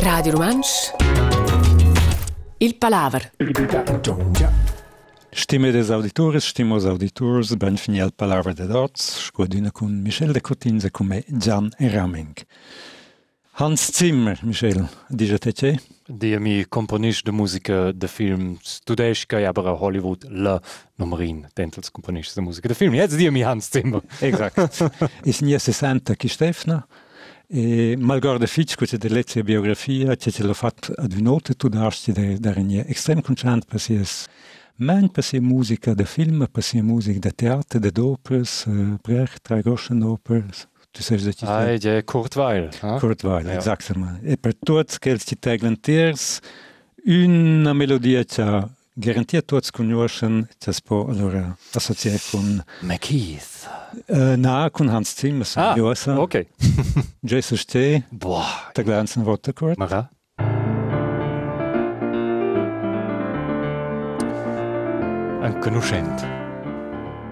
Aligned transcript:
Radio 0.00 0.32
Romansch 0.32 0.92
Il 2.58 2.74
Palaver 2.74 3.30
Stimme 5.30 5.70
des 5.70 5.90
auditores, 5.90 6.44
stimos 6.44 6.84
auditors, 6.84 7.56
ben 7.56 7.76
fini 7.76 8.00
al 8.00 8.12
Palaver 8.12 8.54
de 8.54 8.66
Dots, 8.66 9.26
squadina 9.26 9.70
con 9.70 10.02
Michel 10.02 10.32
de 10.32 10.40
Cotinze 10.40 10.90
come 10.90 11.24
Gian 11.28 11.70
Raming. 11.78 12.34
Hans 13.52 13.92
Zimmer, 13.92 14.38
Michel, 14.42 14.88
dice 15.08 15.38
te 15.38 15.52
ce? 15.52 15.78
Die 16.06 16.38
mi 16.38 16.64
componist 16.68 17.24
de 17.24 17.30
musica 17.30 17.92
de 17.92 18.08
film 18.08 18.58
studesca 18.60 19.38
e 19.38 19.46
aber 19.46 19.66
a 19.66 19.72
Hollywood 19.72 20.26
la 20.28 20.60
numerin 20.96 21.46
dentals 21.54 21.90
componist 21.90 22.34
de 22.34 22.40
musica 22.40 22.68
de 22.68 22.74
film. 22.74 22.94
Jetzt 22.94 23.16
die 23.16 23.30
mi 23.30 23.42
Hans 23.42 23.68
Zimmer. 23.68 24.02
Exakt. 24.20 24.84
Is 25.22 25.40
nie 25.40 25.58
60 25.58 26.16
chi 26.16 26.28
Stefna, 26.28 26.86
Malgarda 28.00 28.48
Fiç, 28.48 28.76
ku 28.80 28.86
që 28.88 28.96
të 28.96 29.10
de 29.12 29.22
që 29.28 29.42
biografia, 29.44 30.16
që 30.16 30.30
që 30.32 30.48
lëfat 30.48 30.88
atë 30.96 31.16
vinote, 31.18 31.52
të 31.52 31.68
dashtë 31.74 32.04
që 32.06 32.14
dhe 32.16 32.26
dhe 32.40 32.64
një 32.68 32.84
ekstrem 32.88 33.20
man 33.26 33.64
përsi 33.68 33.98
esë 34.00 35.40
musica 35.40 35.92
de 35.94 36.04
muzika 36.04 36.48
per 36.52 36.62
filmë, 36.64 36.82
musica 36.82 37.20
de 37.20 37.32
teatro 37.32 37.80
de 37.80 37.90
dhe 37.90 38.06
brech 38.24 39.00
Brecht, 39.04 39.42
Tragoshën 39.44 40.02
operës, 40.02 40.66
du 40.92 41.02
sagst 41.02 41.26
richtig. 41.26 41.48
Ah, 41.48 41.68
ja, 41.76 42.00
Kurt 42.02 42.36
Weil. 42.36 42.70
Kurt 43.00 43.24
Weil, 43.24 43.46
ja. 43.46 43.52
Jo. 43.52 43.58
exakt. 43.58 43.92
E 44.24 44.36
per 44.36 44.54
tot 44.64 44.90
skels 44.90 45.24
ti 45.24 45.36
taglen 45.36 45.76
una 47.04 47.72
melodia 47.74 48.24
cha 48.24 48.68
conoscono, 49.70 50.46
che 50.58 50.72
si 50.72 50.80
può 50.82 51.06
allora 51.06 51.56
associare 51.72 52.20
con 52.30 52.62
McKeith. 52.80 53.68
uh, 54.08 54.36
na, 54.36 54.68
con 54.70 54.88
Hans 54.88 55.14
Zimmer, 55.16 55.46
Ah, 55.54 55.74
Josa, 55.74 56.20
okay. 56.20 56.46
Jesus 57.20 57.60
Ste, 57.60 58.04
Boah. 58.10 58.70
der 58.74 58.84
ganzen 58.84 59.24
Worte 59.24 59.52
Kurt. 59.54 59.78
Mara? 59.78 60.10
Un 65.42 65.58
conoscent. 65.60 66.22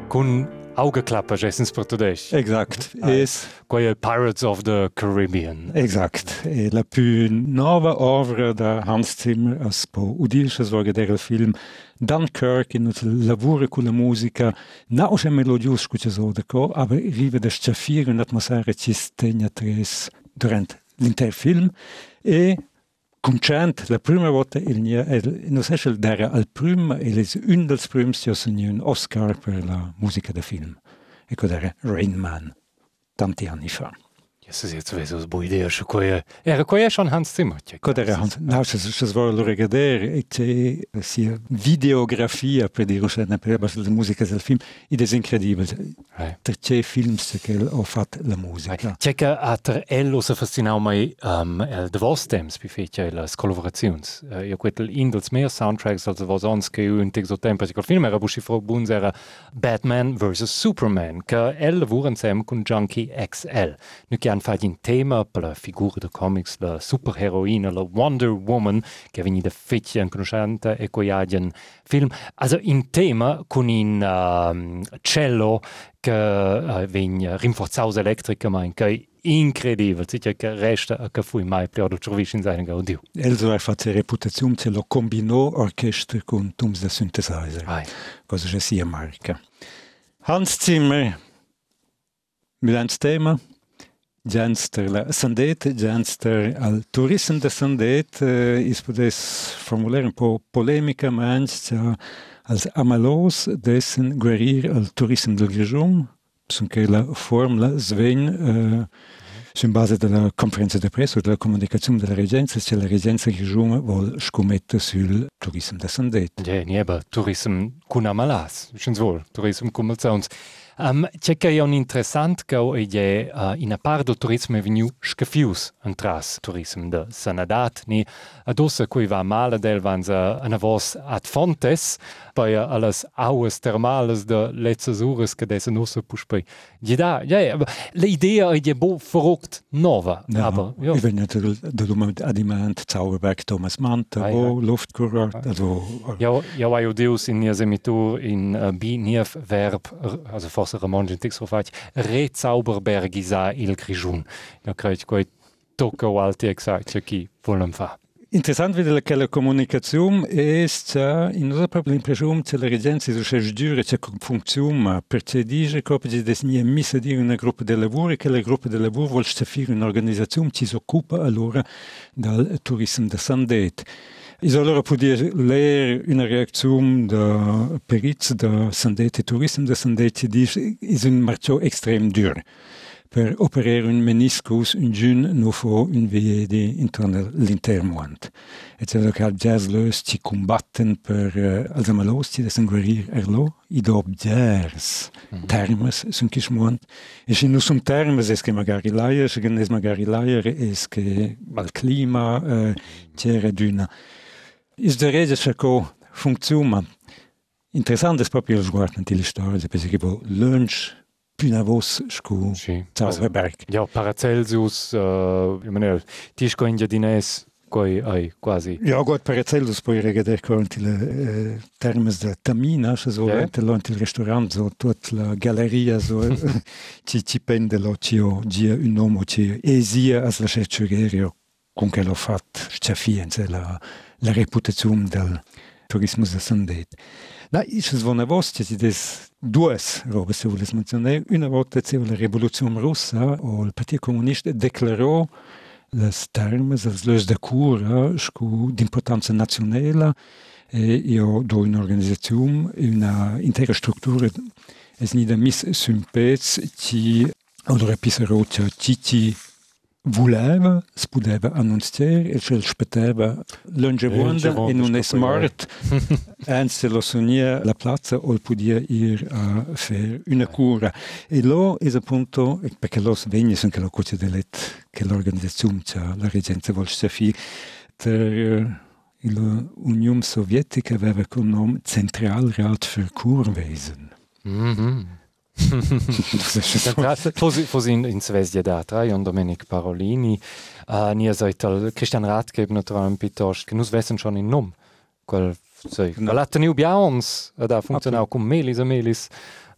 Con 0.08 0.48
Augenklappe, 0.76 1.36
jessens 1.36 1.70
per 1.72 1.84
tudeix. 1.84 2.32
Exakt, 2.32 2.94
Ah. 3.02 3.10
es 3.10 3.46
Quei 3.68 3.94
Pirates 3.94 4.42
of 4.42 4.62
the 4.62 4.88
Caribbean. 4.94 5.70
Exakt. 5.74 6.42
E 6.46 6.68
la 6.70 6.82
più 6.84 7.28
nova 7.30 8.00
opera 8.00 8.52
da 8.52 8.82
Hans 8.86 9.16
Zimmer 9.16 9.60
as 9.66 9.86
po 9.86 10.14
udisce 10.18 10.64
svolge 10.64 10.92
del 10.92 11.18
film 11.18 11.52
Dunkirk 11.98 12.74
in 12.74 12.90
il 13.02 13.26
lavoro 13.26 13.68
con 13.68 13.84
la 13.84 13.90
musica 13.90 14.54
na 14.88 15.10
o 15.10 15.16
melodius 15.28 15.82
scuce 15.82 16.10
co, 16.46 16.70
aber 16.70 16.98
rive 16.98 17.38
de 17.38 17.50
schaffir 17.50 18.08
un'atmosfera 18.08 18.72
ci 18.72 18.92
stegna 18.92 19.48
tres 19.52 20.08
durante 20.32 20.80
l'intero 20.96 21.32
film 21.32 21.70
e 22.22 22.56
Concent, 23.20 23.88
la 23.88 23.98
prima 23.98 24.30
volta 24.30 24.58
il 24.58 24.80
nia, 24.80 25.04
el, 25.04 25.62
so 25.62 25.76
se 25.76 25.98
dera 25.98 26.30
al 26.30 26.46
prima, 26.48 26.96
e 26.96 27.12
les 27.12 27.34
un 27.34 27.66
dels 27.66 27.86
prims 27.86 28.22
che 28.22 28.30
assegna 28.30 28.70
un 28.70 28.80
Oscar 28.80 29.36
per 29.38 29.62
la 29.62 29.92
musica 29.98 30.32
del 30.32 30.42
film. 30.42 30.74
E 31.26 31.34
codere 31.34 31.76
Rain 31.80 32.14
Man, 32.14 32.50
tanti 33.14 33.46
anni 33.46 33.68
fa. 33.68 33.92
Jetzt 34.50 34.96
weiß 34.96 35.12
ich, 35.12 35.26
wo 35.30 35.42
idea, 35.42 35.70
schon 35.70 35.86
quei... 35.86 36.22
Era 36.44 36.64
quei 36.64 36.90
schon 36.90 37.10
Hans 37.10 37.32
Zimmer. 37.34 37.56
Codere 37.80 38.18
Hans, 38.18 38.38
no, 38.40 38.64
se 38.64 38.78
se 38.78 39.06
svolo 39.06 39.30
lo 39.30 39.42
regadere 39.42 40.12
e 40.14 40.26
c'è 40.28 40.78
sia 41.00 41.38
videografia 41.48 42.68
per 42.68 42.84
dire 42.86 43.04
uscire 43.04 43.38
per 43.38 43.60
la 43.60 43.90
musica 43.90 44.24
del 44.24 44.40
film 44.40 44.58
ed 44.88 45.00
è 45.00 45.14
incredibile. 45.14 45.94
Eh. 46.16 46.38
Per 46.42 46.58
c'è 46.58 46.82
films 46.82 47.38
che 47.40 47.56
ho 47.56 47.82
fatto 47.84 48.18
la 48.24 48.36
musica. 48.36 48.96
Tjekke 48.98 49.38
at 49.38 49.68
er 49.68 49.84
ello 49.86 50.20
se 50.20 50.34
fascinau 50.34 50.78
mai 50.80 51.14
um, 51.22 51.60
el 51.60 51.88
de 51.88 51.98
vos 51.98 52.26
temps 52.26 52.58
bi 52.58 52.68
fetja 52.68 53.08
las 53.12 53.36
collaborazions. 53.36 54.22
Uh, 54.28 54.42
io 54.42 54.56
quetel 54.56 54.90
indels 54.90 55.30
mehr 55.30 55.48
soundtracks 55.48 56.08
als 56.08 56.22
vos 56.26 56.42
ons 56.42 56.70
che 56.70 56.88
un 56.88 57.10
texo 57.10 57.38
tempo 57.38 57.66
col 57.72 57.84
film 57.84 58.04
era 58.04 58.18
busci 58.18 58.40
fro 58.40 58.60
buns 58.60 58.90
era 58.90 59.12
Batman 59.52 60.16
vs 60.16 60.50
Superman 60.50 61.22
che 61.24 61.54
el 61.58 61.84
vuren 61.86 62.16
sem 62.16 62.44
con 62.44 62.62
Junkie 62.62 63.08
XL. 63.28 63.76
Nu 64.08 64.16
che 64.18 64.28
fatto 64.40 64.66
un 64.66 64.76
tema 64.80 65.24
per 65.24 65.42
la 65.42 65.54
figura 65.54 66.00
de 66.00 66.08
comics 66.10 66.56
la 66.58 66.78
superheroina 66.78 67.70
la 67.70 67.82
Wonder 67.82 68.30
Woman 68.30 68.82
che 69.10 69.22
veni 69.22 69.40
de 69.40 69.50
fetja 69.50 70.06
conoscente 70.08 70.76
e 70.76 70.88
coiagen 70.90 71.52
film. 71.84 72.08
Also 72.34 72.58
in 72.60 72.90
tema 72.90 73.42
con 73.46 73.68
in 73.68 74.02
um, 74.02 74.82
cello 75.02 75.60
che 76.00 76.10
uh, 76.10 76.86
vegn 76.86 77.36
rinforzaus 77.36 77.96
elettrica 77.96 78.48
mein 78.48 78.72
che 78.74 79.08
incredibile, 79.22 80.04
sicher 80.06 80.34
che 80.34 80.54
resta 80.54 81.10
che 81.10 81.22
fui 81.22 81.44
mai 81.44 81.68
più 81.68 81.86
trovisch 81.98 82.34
in 82.34 82.42
seinen 82.42 82.64
gaudiu. 82.64 83.00
Also 83.22 83.52
er 83.52 83.60
fatto 83.60 83.92
reputazione 83.92 84.54
ce 84.56 84.70
lo 84.70 84.84
combinò 84.86 85.50
orchestra 85.54 86.20
con 86.24 86.54
tums 86.56 86.80
da 86.80 86.88
synthesizer. 86.88 87.64
Ai. 87.66 87.84
cosa 88.26 88.48
c'è 88.48 88.58
sia 88.58 88.84
marca. 88.84 89.40
Hans 90.22 90.56
Zimmer, 90.58 91.18
mit 92.60 92.74
einem 92.76 92.88
Thema, 92.88 93.38
Genster 94.28 94.90
la 94.90 95.12
Sandet, 95.12 95.64
Genster 95.76 96.54
al 96.60 96.82
Tourism 96.92 97.38
de 97.38 97.48
Sandet, 97.48 98.20
äh, 98.20 98.60
is 98.60 98.82
podes 98.82 99.54
formulare 99.56 100.04
un 100.04 100.12
po' 100.12 100.42
polemica, 100.52 101.10
ma 101.10 101.32
anche 101.32 101.96
als 102.44 102.66
amalos 102.74 103.48
dessen 103.56 104.18
guerir 104.18 104.70
al 104.70 104.92
Tourism 104.92 105.36
del 105.36 105.48
Grigion, 105.48 106.06
che 106.68 106.86
la 106.86 107.04
formula 107.14 107.78
sven 107.78 108.28
äh, 108.28 108.86
in 109.62 109.72
base 109.72 109.96
della 109.96 110.30
conferenza 110.34 110.78
di 110.78 110.90
pressa 110.90 111.18
o 111.18 111.22
della 111.22 111.38
comunicazione 111.38 111.98
della 111.98 112.14
Regenza, 112.14 112.60
se 112.60 112.76
la 112.76 112.86
Regenza 112.86 113.30
Grigion 113.30 113.80
vuol 113.80 114.20
scommettere 114.20 114.82
sul 114.82 115.26
Tourism 115.38 115.76
de 115.76 115.88
Sandet. 115.88 116.46
Ja, 116.46 116.62
nieba, 116.62 117.00
tourism 117.08 117.68
kun 117.86 118.04
amalas, 118.04 118.70
schön 118.76 118.94
wohl, 118.98 119.24
tourism 119.32 119.70
kun 119.70 119.86
malzauns. 119.86 120.28
Um, 120.82 121.06
c'è 121.18 121.36
che 121.36 121.50
è 121.50 121.60
un 121.60 121.74
interessant 121.74 122.46
che 122.46 122.56
è 122.56 123.30
uh, 123.34 123.54
in 123.58 123.72
a 123.72 123.76
part 123.76 124.04
del 124.04 124.16
turismo 124.16 124.56
è 124.56 124.62
venu 124.62 124.88
scafius 124.98 125.74
un 125.84 125.94
tras 125.94 126.38
turismo 126.40 126.88
de 126.88 127.04
sanadat 127.08 127.82
ni 127.86 128.02
adossa 128.46 128.86
cui 128.86 129.06
va 129.06 129.22
male 129.22 129.58
del 129.58 129.80
vans 129.80 130.08
uh, 130.08 130.40
ana 130.40 130.56
vos 130.56 130.96
ad 130.96 131.26
fontes 131.26 131.98
bei 132.34 132.54
uh, 132.54 132.66
alles 132.68 133.04
aues 133.16 133.58
thermales 133.58 134.24
de 134.24 134.50
letztes 134.52 135.00
ures 135.00 135.34
che 135.34 135.46
desse 135.46 135.70
nosse 135.70 136.02
puspe. 136.02 136.44
Ja, 136.80 136.96
da, 136.96 137.22
ja, 137.24 137.52
aber 137.54 137.68
l'idea 137.92 138.52
è 138.52 138.74
bo 138.74 138.98
verrückt 138.98 139.62
nova, 139.70 140.24
Ja, 140.28 140.46
aber 140.46 140.74
ja. 140.80 140.94
Ich 140.94 141.02
bin 141.02 141.16
natürlich 141.16 141.60
der 141.60 141.86
dumme 141.86 142.14
Adimant, 142.22 142.82
Zauberberg, 142.86 143.46
Thomas 143.46 143.76
Ah, 143.80 144.28
ja. 144.28 144.32
wo 144.32 144.60
Luftkurort, 144.60 145.46
also 145.46 145.82
Ja, 146.18 146.40
ja, 146.56 146.68
vai 146.68 146.92
Deus 146.94 147.28
in 147.28 147.40
nia 147.40 147.52
semitur 147.52 148.18
in 148.20 148.54
uh, 148.54 148.72
bi 148.72 148.98
verb, 149.46 149.88
also 150.32 150.48
forse 150.48 150.69
Ramon 150.78 151.08
in 151.08 151.18
Tix 151.18 151.38
rofat, 151.38 151.70
rezauberbergisa 151.94 153.52
il 153.52 153.74
Grigiun. 153.74 154.24
Ja, 154.64 154.74
creit 154.74 155.04
quei 155.04 155.26
tocco 155.74 156.20
alti 156.20 156.46
exact 156.46 157.00
chi 157.02 157.28
volem 157.42 157.72
fa. 157.72 157.98
interessant 158.32 158.76
wieder 158.76 159.02
che 159.02 159.16
la 159.16 159.26
comunicazione 159.26 160.24
è 160.28 160.64
sta 160.68 161.32
in 161.32 161.50
una 161.50 161.66
propria 161.66 161.94
impressione 161.94 162.42
che 162.42 162.56
la 162.58 162.68
regenza 162.68 163.10
su 163.10 163.22
c'è 163.22 163.40
dure 163.40 163.82
c'è 163.82 163.98
funziona 164.18 165.02
perché 165.04 165.42
dice 165.42 165.82
che 165.82 165.92
oggi 165.92 166.22
desnia 166.22 166.62
missa 166.62 167.00
dire 167.00 167.20
una 167.20 167.34
gruppo 167.34 167.64
di 167.64 167.74
lavoro 167.74 168.12
e 168.12 168.16
che 168.16 168.28
la 168.28 168.38
gruppo 168.38 168.68
di 168.68 168.78
lavoro 168.78 169.08
vuole 169.08 169.24
stafire 169.24 169.72
un'organizzazione 169.72 170.50
che 170.50 170.64
si 170.64 170.76
occupa 170.76 171.24
allora 171.24 171.60
dal 172.14 172.60
turismo 172.62 173.08
da 173.08 173.16
Sandet. 173.16 173.82
Izolera 174.40 174.80
podjeler 174.80 176.00
una 176.08 176.24
reaktion 176.24 177.06
de 177.10 177.24
perits 177.86 178.32
de 178.32 178.70
sandet 178.72 179.20
tourisme 179.28 179.66
de 179.68 179.76
sandet 179.76 180.22
dis 180.32 180.54
is 180.80 181.04
un 181.04 181.18
marcio 181.20 181.58
extrem 181.60 182.08
dur. 182.08 182.40
Per 183.10 183.34
operare 183.36 183.84
un 183.84 183.98
meniscus, 184.00 184.72
un 184.74 184.94
jun, 184.94 185.26
nofo, 185.34 185.82
un 185.92 186.06
vedi 186.08 186.80
intorno 186.80 187.18
all'intermoant. 187.18 188.30
Et 188.78 188.88
c'est 188.88 189.02
le 189.02 189.12
cas 189.12 189.28
euh, 189.28 189.36
jazz 189.36 189.68
lös 189.68 190.00
ci 190.06 190.18
combatten 190.18 190.96
per 190.96 191.36
uh, 191.36 191.76
alzamalos 191.76 192.30
ci 192.30 192.42
desen 192.42 192.64
guerir 192.64 193.10
erlo, 193.12 193.56
idob 193.68 194.06
jazz. 194.16 195.10
Mm 195.32 195.38
-hmm. 195.38 195.46
Termes 195.48 196.06
sunt 196.08 196.30
kishmoant. 196.30 196.80
E 197.26 197.34
si 197.34 197.46
nu 197.46 197.58
sunt 197.58 197.84
termes, 197.84 198.30
es 198.30 198.40
che 198.40 198.52
magari 198.52 198.90
laier, 198.90 199.24
es 199.24 199.38
che 199.38 199.66
magari 199.68 200.04
laier, 200.04 200.46
es 200.46 200.86
che 200.88 201.36
al 201.56 201.72
clima, 201.72 202.36
uh, 202.36 202.72
c'era 203.16 203.50
d'una. 203.50 203.82
Mm 203.82 203.86
-hmm. 203.86 204.18
Is 204.80 204.96
de 204.96 205.10
rede. 205.10 205.36
Interessant 207.72 208.20
è 208.20 208.28
proprio 208.28 208.56
lo 208.56 208.62
sguardo 208.62 209.00
di 209.04 209.22
storia, 209.22 209.68
perché 209.68 209.88
che 209.88 209.98
vo 209.98 210.20
lunch 210.24 210.96
voce 211.62 212.04
scu. 212.08 212.52
Zauberberg. 212.92 213.54
Ja, 213.68 213.86
Paracelsus, 213.86 214.92
uh, 214.92 215.60
ich 215.62 215.70
meine, 215.70 216.02
Tischko 216.34 216.66
in 216.66 216.76
Jadines, 216.76 217.46
coi 217.68 218.00
ai 218.00 218.32
quasi. 218.40 218.78
Ja, 218.82 219.00
gut, 219.02 219.22
per 219.22 219.38
ecellus 219.38 219.80
poi 219.80 220.00
regader 220.00 220.40
con 220.40 220.66
il 220.76 220.86
eh, 220.86 221.60
termes 221.78 222.18
de 222.18 222.34
tamina, 222.42 222.96
so 222.96 223.10
so 223.10 223.26
yeah. 223.26 223.48
il 223.54 223.96
restaurant, 223.96 224.52
so 224.52 224.70
tut 224.76 225.12
la 225.12 225.34
galleria, 225.36 226.00
so 226.00 226.26
ci 227.04 227.22
ci 227.24 227.40
pende 227.40 227.78
lo 227.78 227.94
cio 227.96 228.42
gia 228.44 228.74
un 228.74 228.96
uomo 228.96 229.24
ci 229.24 229.60
esia 229.62 230.24
as 230.24 230.40
la 230.40 230.46
cercegerio 230.46 231.36
con 231.72 231.88
che 231.88 232.02
l'ho 232.02 232.14
fatto, 232.14 232.60
c'è 232.78 232.94
fienza 232.94 233.48
la, 233.48 233.80
la 234.20 234.32
reputaziun 234.32 235.08
del 235.08 235.42
turismus 235.86 236.32
de 236.32 236.38
Sandet. 236.38 236.94
Da, 237.50 237.62
și 237.62 237.94
es 237.94 238.02
wundervoll, 238.02 238.44
dass 238.56 238.68
ich 238.68 238.78
das 238.78 239.30
duas 239.38 240.04
robe 240.08 240.32
se 240.32 240.48
vules 240.48 240.70
menționare. 240.70 241.22
Una 241.30 241.48
volta 241.48 241.80
țeu 241.80 242.02
la 242.02 242.14
Revoluțion 242.14 242.76
Rusă, 242.78 243.36
o 243.40 243.66
Partia 243.74 243.98
Comunist 243.98 244.44
declară 244.44 245.28
las 245.88 246.26
termes, 246.30 246.84
las 246.84 247.04
leis 247.04 247.24
de 247.24 247.34
cura, 247.34 248.14
scu 248.16 248.74
d'importanza 248.74 249.32
națională, 249.32 250.16
io 251.04 251.42
do 251.44 251.64
in 251.64 251.74
organizzazione 251.74 252.70
una 252.76 253.38
intera 253.40 253.72
struttura 253.72 254.28
es 254.98 255.12
nida 255.12 255.36
mis 255.36 255.64
sympets 255.70 256.60
ti 256.76 257.26
odora 257.66 257.96
pisarota 257.96 258.66
titi 258.76 259.36
ci 260.02 260.20
voleva, 260.20 260.82
si 260.94 261.08
poteva 261.08 261.52
annunziare, 261.52 262.30
e 262.30 262.38
ci 262.38 262.54
aspettava 262.54 263.42
l'ungevonda 263.74 264.66
e 264.66 264.72
non 264.72 264.96
è 264.96 265.02
smart, 265.02 265.66
anzi 266.46 266.88
lo 266.88 267.00
sognia 267.00 267.62
la 267.64 267.74
piazza 267.74 268.16
o 268.16 268.36
podia 268.38 268.82
ir 268.88 269.26
a 269.30 269.64
fare 269.74 270.22
una 270.26 270.46
cura. 270.46 270.92
E 271.28 271.42
lo 271.42 271.76
è 271.78 271.88
appunto, 271.94 272.60
perché 272.78 273.00
lo 273.00 273.14
svegni 273.14 273.54
sono 273.54 273.72
che 273.72 273.80
lo 273.80 273.90
coce 273.90 274.16
delet, 274.16 274.86
che 274.90 275.04
l'organizzazione, 275.04 275.80
cioè 275.84 276.02
la 276.16 276.28
regenza 276.28 276.72
vuol 276.72 276.88
fare, 276.88 277.32
der 278.02 278.88
l'Unione 279.22 280.22
Sovietica 280.22 280.94
aveva 280.94 281.26
con 281.26 281.50
nome 281.50 281.80
Zentralrat 281.84 282.84
für 282.86 283.10
Kurwesen. 283.12 284.10
Mhm. 284.44 285.19
Fosi, 287.34 287.62
fosi 287.62 287.90
in, 287.92 288.04
in 288.04 288.20
Svezia 288.20 288.62
da 288.62 288.82
tra, 288.84 289.04
Jon 289.04 289.22
Domenic 289.22 289.64
Parolini, 289.66 290.38
uh, 290.88 291.12
nia 291.14 291.32
seit 291.32 291.62
al 291.64 291.90
Christian 291.94 292.24
Ratgeber 292.24 292.70
naturalmente 292.74 293.18
piuttosto, 293.26 293.64
che 293.66 293.74
nus 293.74 293.90
vessen 293.90 294.16
schon 294.18 294.36
in 294.36 294.46
nom. 294.48 294.72
Quel, 295.24 295.56
sei, 295.88 296.12
No. 296.16 296.24
quel 296.30 296.38
ha 296.38 296.46
teniu 296.46 296.74
biaons, 296.74 297.52
ed 297.58 297.70
ha 297.70 297.80
funzionau 297.80 298.26
cum 298.28 298.42
melis 298.42 298.78
e 298.78 298.84
melis 298.84 299.28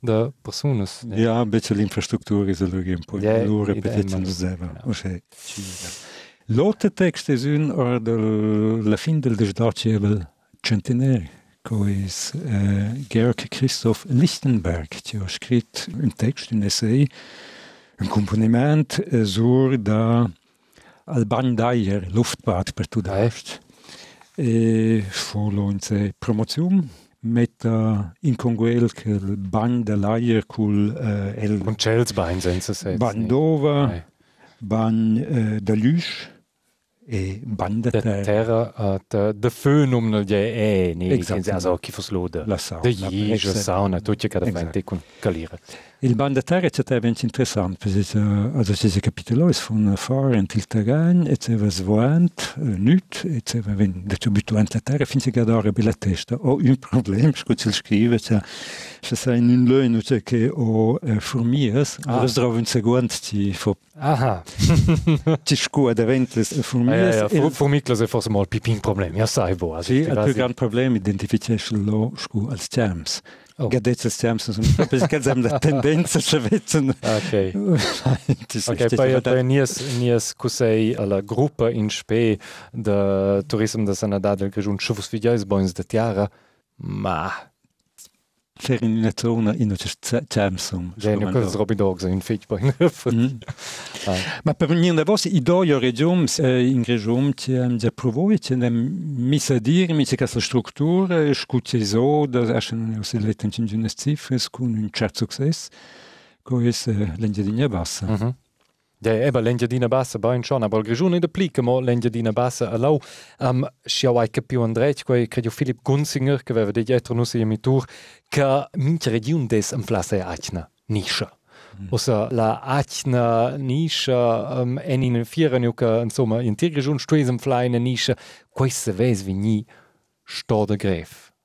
de 0.01 0.33
personas. 0.43 1.03
Ja, 1.15 1.41
ein 1.43 1.51
bisschen 1.51 1.79
Infrastruktur 1.81 2.49
ist 2.49 2.63
allora 2.63 2.91
un 2.91 3.05
po' 3.07 3.19
Ja, 3.19 3.37
idea, 3.43 3.65
repetizione 3.65 4.25
ma- 4.27 4.31
selber. 4.33 4.67
genau. 4.69 4.89
Ossia, 4.91 5.21
L'altro 6.47 6.91
text 6.93 7.31
è 7.31 7.35
un 7.55 7.71
or 7.71 8.01
del, 8.01 8.83
la 8.89 8.97
fin 8.97 9.21
del 9.21 9.37
desdacievel 9.37 10.29
centenaire, 10.61 11.31
che 11.63 11.75
è 11.75 12.47
eh, 12.47 13.05
Georg 13.09 13.49
Christoph 13.49 14.05
Lichtenberg, 14.09 14.89
ha 15.21 15.29
scritto 15.29 15.83
un 15.95 16.13
testo, 16.13 16.55
un 16.55 16.63
essay, 16.63 17.07
un 18.01 18.09
componiment 18.09 19.01
eh, 19.11 19.25
sur 19.25 19.79
da 19.79 20.29
al 21.05 21.27
Bandaier 21.27 22.09
Luftbad 22.13 22.73
per 22.75 22.87
Ah, 23.07 23.31
E 24.35 25.05
follow 25.09 25.71
in 25.71 25.79
se 25.79 26.15
promozione 26.19 26.89
metta 27.21 28.13
in 28.21 28.35
conguel 28.35 28.93
che 28.93 29.11
il 29.11 29.37
Ban 29.37 29.83
da 29.83 29.95
Leier 29.95 30.47
col 30.47 30.97
eh, 30.97 31.45
el 31.45 31.61
Und 31.65 31.77
Chelsbein 31.77 32.41
senza 32.41 32.73
se. 32.73 32.97
Bandova. 32.97 34.05
Ban 34.59 35.17
eh, 35.17 35.61
da 35.61 35.75
Lüsch 35.75 36.32
e 37.07 37.41
Ban 37.45 37.81
da 37.81 37.91
De 37.91 38.01
Terra. 38.23 38.73
uh, 38.79 38.99
de, 39.09 39.33
de 39.35 39.51
föhn 39.51 39.93
um 39.93 40.09
nel 40.09 40.25
je 40.25 40.37
e, 40.37 40.95
ni, 40.95 41.11
Exact. 41.13 41.49
also 41.49 41.77
chi 41.79 41.91
fos 41.93 42.11
lo 42.11 42.29
de, 42.29 42.45
La 42.47 42.57
sauna. 42.59 42.83
de 42.83 43.39
la 43.45 43.55
sauna, 43.55 44.01
tutti 44.01 44.29
che 44.29 44.39
da 44.39 44.51
fente 44.51 44.85
con 44.85 45.01
calire. 45.21 45.59
Il 46.05 46.17
Ban 46.17 46.33
da 46.33 46.43
Terra 46.43 46.67
è 46.67 46.71
veramente 46.85 47.25
interessante, 47.25 47.77
perché 47.79 48.19
uh, 48.19 48.57
also 48.57 48.73
diese 48.73 48.99
capitolo 48.99 49.49
è 49.49 49.53
von 49.69 49.95
fahren 49.97 50.47
til 50.47 50.67
terrain, 50.67 51.25
e 51.29 51.37
c'è 51.37 51.57
svant, 51.71 52.55
uh, 52.59 52.75
nüt, 52.77 53.23
e 53.25 53.41
c'è 53.45 53.61
wenn 53.65 54.03
da 54.05 54.17
abituant 54.27 54.75
la 54.75 54.81
terra, 54.81 55.05
fin 55.05 55.21
che 55.21 55.45
da 55.45 55.57
ora 55.57 55.71
bella 55.71 55.93
testa. 55.93 56.35
Ho 56.35 56.57
un 56.57 56.77
problema, 56.79 57.31
scusi 57.33 57.69
il 57.69 57.75
scrive, 57.75 58.19
c'è 58.19 58.41
c'è 59.01 59.15
sai 59.15 59.39
in 59.39 59.49
un 59.49 60.51
ho 60.55 60.99
uh, 61.01 61.21
formias, 61.21 61.99
Ah. 62.07 62.19
ah. 62.23 62.27
trovo 62.35 62.57
un 62.57 62.65
secondo 62.65 63.13
ci 63.21 63.53
fo 63.53 63.77
Aha. 63.95 64.43
ci 65.45 65.55
scuola 65.55 65.93
davanti 65.93 66.41
le 66.41 66.45
Ja, 66.49 66.57
ja, 66.57 66.63
formias. 66.63 67.15
ja, 67.15 67.25
e- 67.27 67.29
für, 67.29 67.51
für 67.53 67.69
mich 67.69 67.89
ist 67.89 68.05
forse 68.09 68.29
mal 68.29 68.49
Pipin 68.49 68.81
Problem. 68.81 69.15
Ja, 69.15 69.27
sai 69.27 69.55
bo. 69.55 69.79
Problema 70.55 70.95
è 70.97 70.99
identificare 70.99 71.61
lo 71.71 72.13
scu 72.17 72.49
als 72.51 72.67
Jams. 72.69 73.21
Oh. 73.63 73.69
Gadets 73.69 74.05
als 74.05 74.21
Jams 74.21 74.51
sono 74.51 74.87
perché 74.89 75.17
abbiamo 75.17 75.43
la 75.43 75.59
tendenza 75.59 76.19
a 76.37 76.41
vezzano. 76.41 76.95
Okay. 77.01 77.53
Ok, 77.55 78.95
poi, 78.95 79.21
poi 79.21 79.45
nies, 79.45 79.81
nies 79.99 80.35
cusei 80.35 80.95
alla 80.95 81.21
gruppa 81.21 81.71
in 81.71 81.89
spe 81.89 82.39
de 82.73 83.43
turismo 83.47 83.85
da 83.85 83.95
Sanadad 83.95 84.39
del 84.39 84.51
Grigiun 84.51 84.79
Schufus 84.79 85.09
Videos 85.11 85.45
Boins 85.45 85.73
de 85.73 85.85
Tiara, 85.85 86.29
ma 86.77 87.31
Per 88.65 88.83
in 88.83 88.99
una 88.99 89.13
zona 89.15 89.55
in 89.55 89.75
c'è 89.75 90.23
Jams 90.29 90.65
sono. 90.65 90.93
genio 90.97 91.31
cosas 91.31 91.55
Robby 91.55 91.75
Dogs 91.75 92.03
in 92.03 92.21
Fitch 92.21 92.47
Boin. 92.47 92.73
Mm. 94.09 94.15
Ma 94.45 94.55
per 94.55 94.69
venire 94.69 94.95
da 94.95 95.05
voi, 95.05 95.19
i 95.25 95.43
due 95.43 95.79
regioni, 95.79 96.27
eh, 96.39 96.67
in 96.67 96.83
regione 96.85 97.33
ci 97.35 97.55
hanno 97.55 97.77
già 97.77 97.91
provato, 97.91 98.39
ci 98.39 98.53
hanno 98.55 98.71
messo 98.71 99.55
a 99.55 99.59
dire, 99.59 99.93
mi 99.93 100.05
c'è 100.05 100.17
questa 100.17 100.41
struttura, 100.41 101.33
scucce 101.33 101.85
so, 101.85 102.27
da 102.27 102.57
escono 102.57 103.01
le 103.01 103.21
lettere 103.21 103.53
in 103.57 103.69
una 103.79 103.89
cifra, 103.89 104.37
con 104.51 104.75
un 104.75 104.89
certo 104.91 105.19
successo, 105.19 105.69
che 106.43 106.69
è 106.69 107.13
l'Engiadina 107.17 107.69
Bassa. 107.69 108.07
Mhm. 108.07 108.35
Ja, 109.05 109.15
eben, 109.15 109.43
l'Engiadina 109.43 109.89
Bassa, 109.89 110.21
bain 110.21 110.45
schon, 110.45 110.63
aber 110.63 110.79
il 110.79 110.85
Grigiun 110.85 111.11
nicht 111.11 111.25
applica, 111.25 111.61
mo 111.61 111.81
l'Engiadina 111.81 112.33
Bassa, 112.33 112.71
allau, 112.71 113.01
um, 113.41 113.67
schiau 113.85 114.17
ai 114.19 114.29
capiu 114.31 114.63
andreit, 114.63 115.03
quei 115.03 115.27
credo 115.27 115.51
Philipp 115.51 115.81
Gunzinger, 115.83 116.45
che 116.45 116.53
aveva 116.53 116.71
di 116.71 116.85
dietro 116.85 117.13
nussi 117.13 117.41
in 117.41 117.49
mitur, 117.49 117.85
che 118.29 118.69
mincha 118.77 119.11
region 119.11 119.49
des 119.49 119.73
am 119.73 119.83
place 119.83 120.21
acna, 120.21 120.71
niscia. 120.87 121.37
Ossa 121.91 122.29
la 122.31 122.61
acna 122.61 123.57
niscia, 123.57 124.61
um, 124.61 124.79
en 124.79 125.03
in 125.03 125.25
fieren 125.25 125.63
ju 125.63 125.75
che, 125.75 126.01
insomma, 126.03 126.41
in 126.43 126.55
tir 126.55 126.71
Grigiun 126.71 126.99
stuis 126.99 127.29
am 127.29 127.39
fleine 127.39 127.79
niscia, 127.79 128.17
questa 128.49 128.93
ves 128.93 129.23
vi 129.23 129.35
ni 129.35 129.67
sto. 130.25 130.67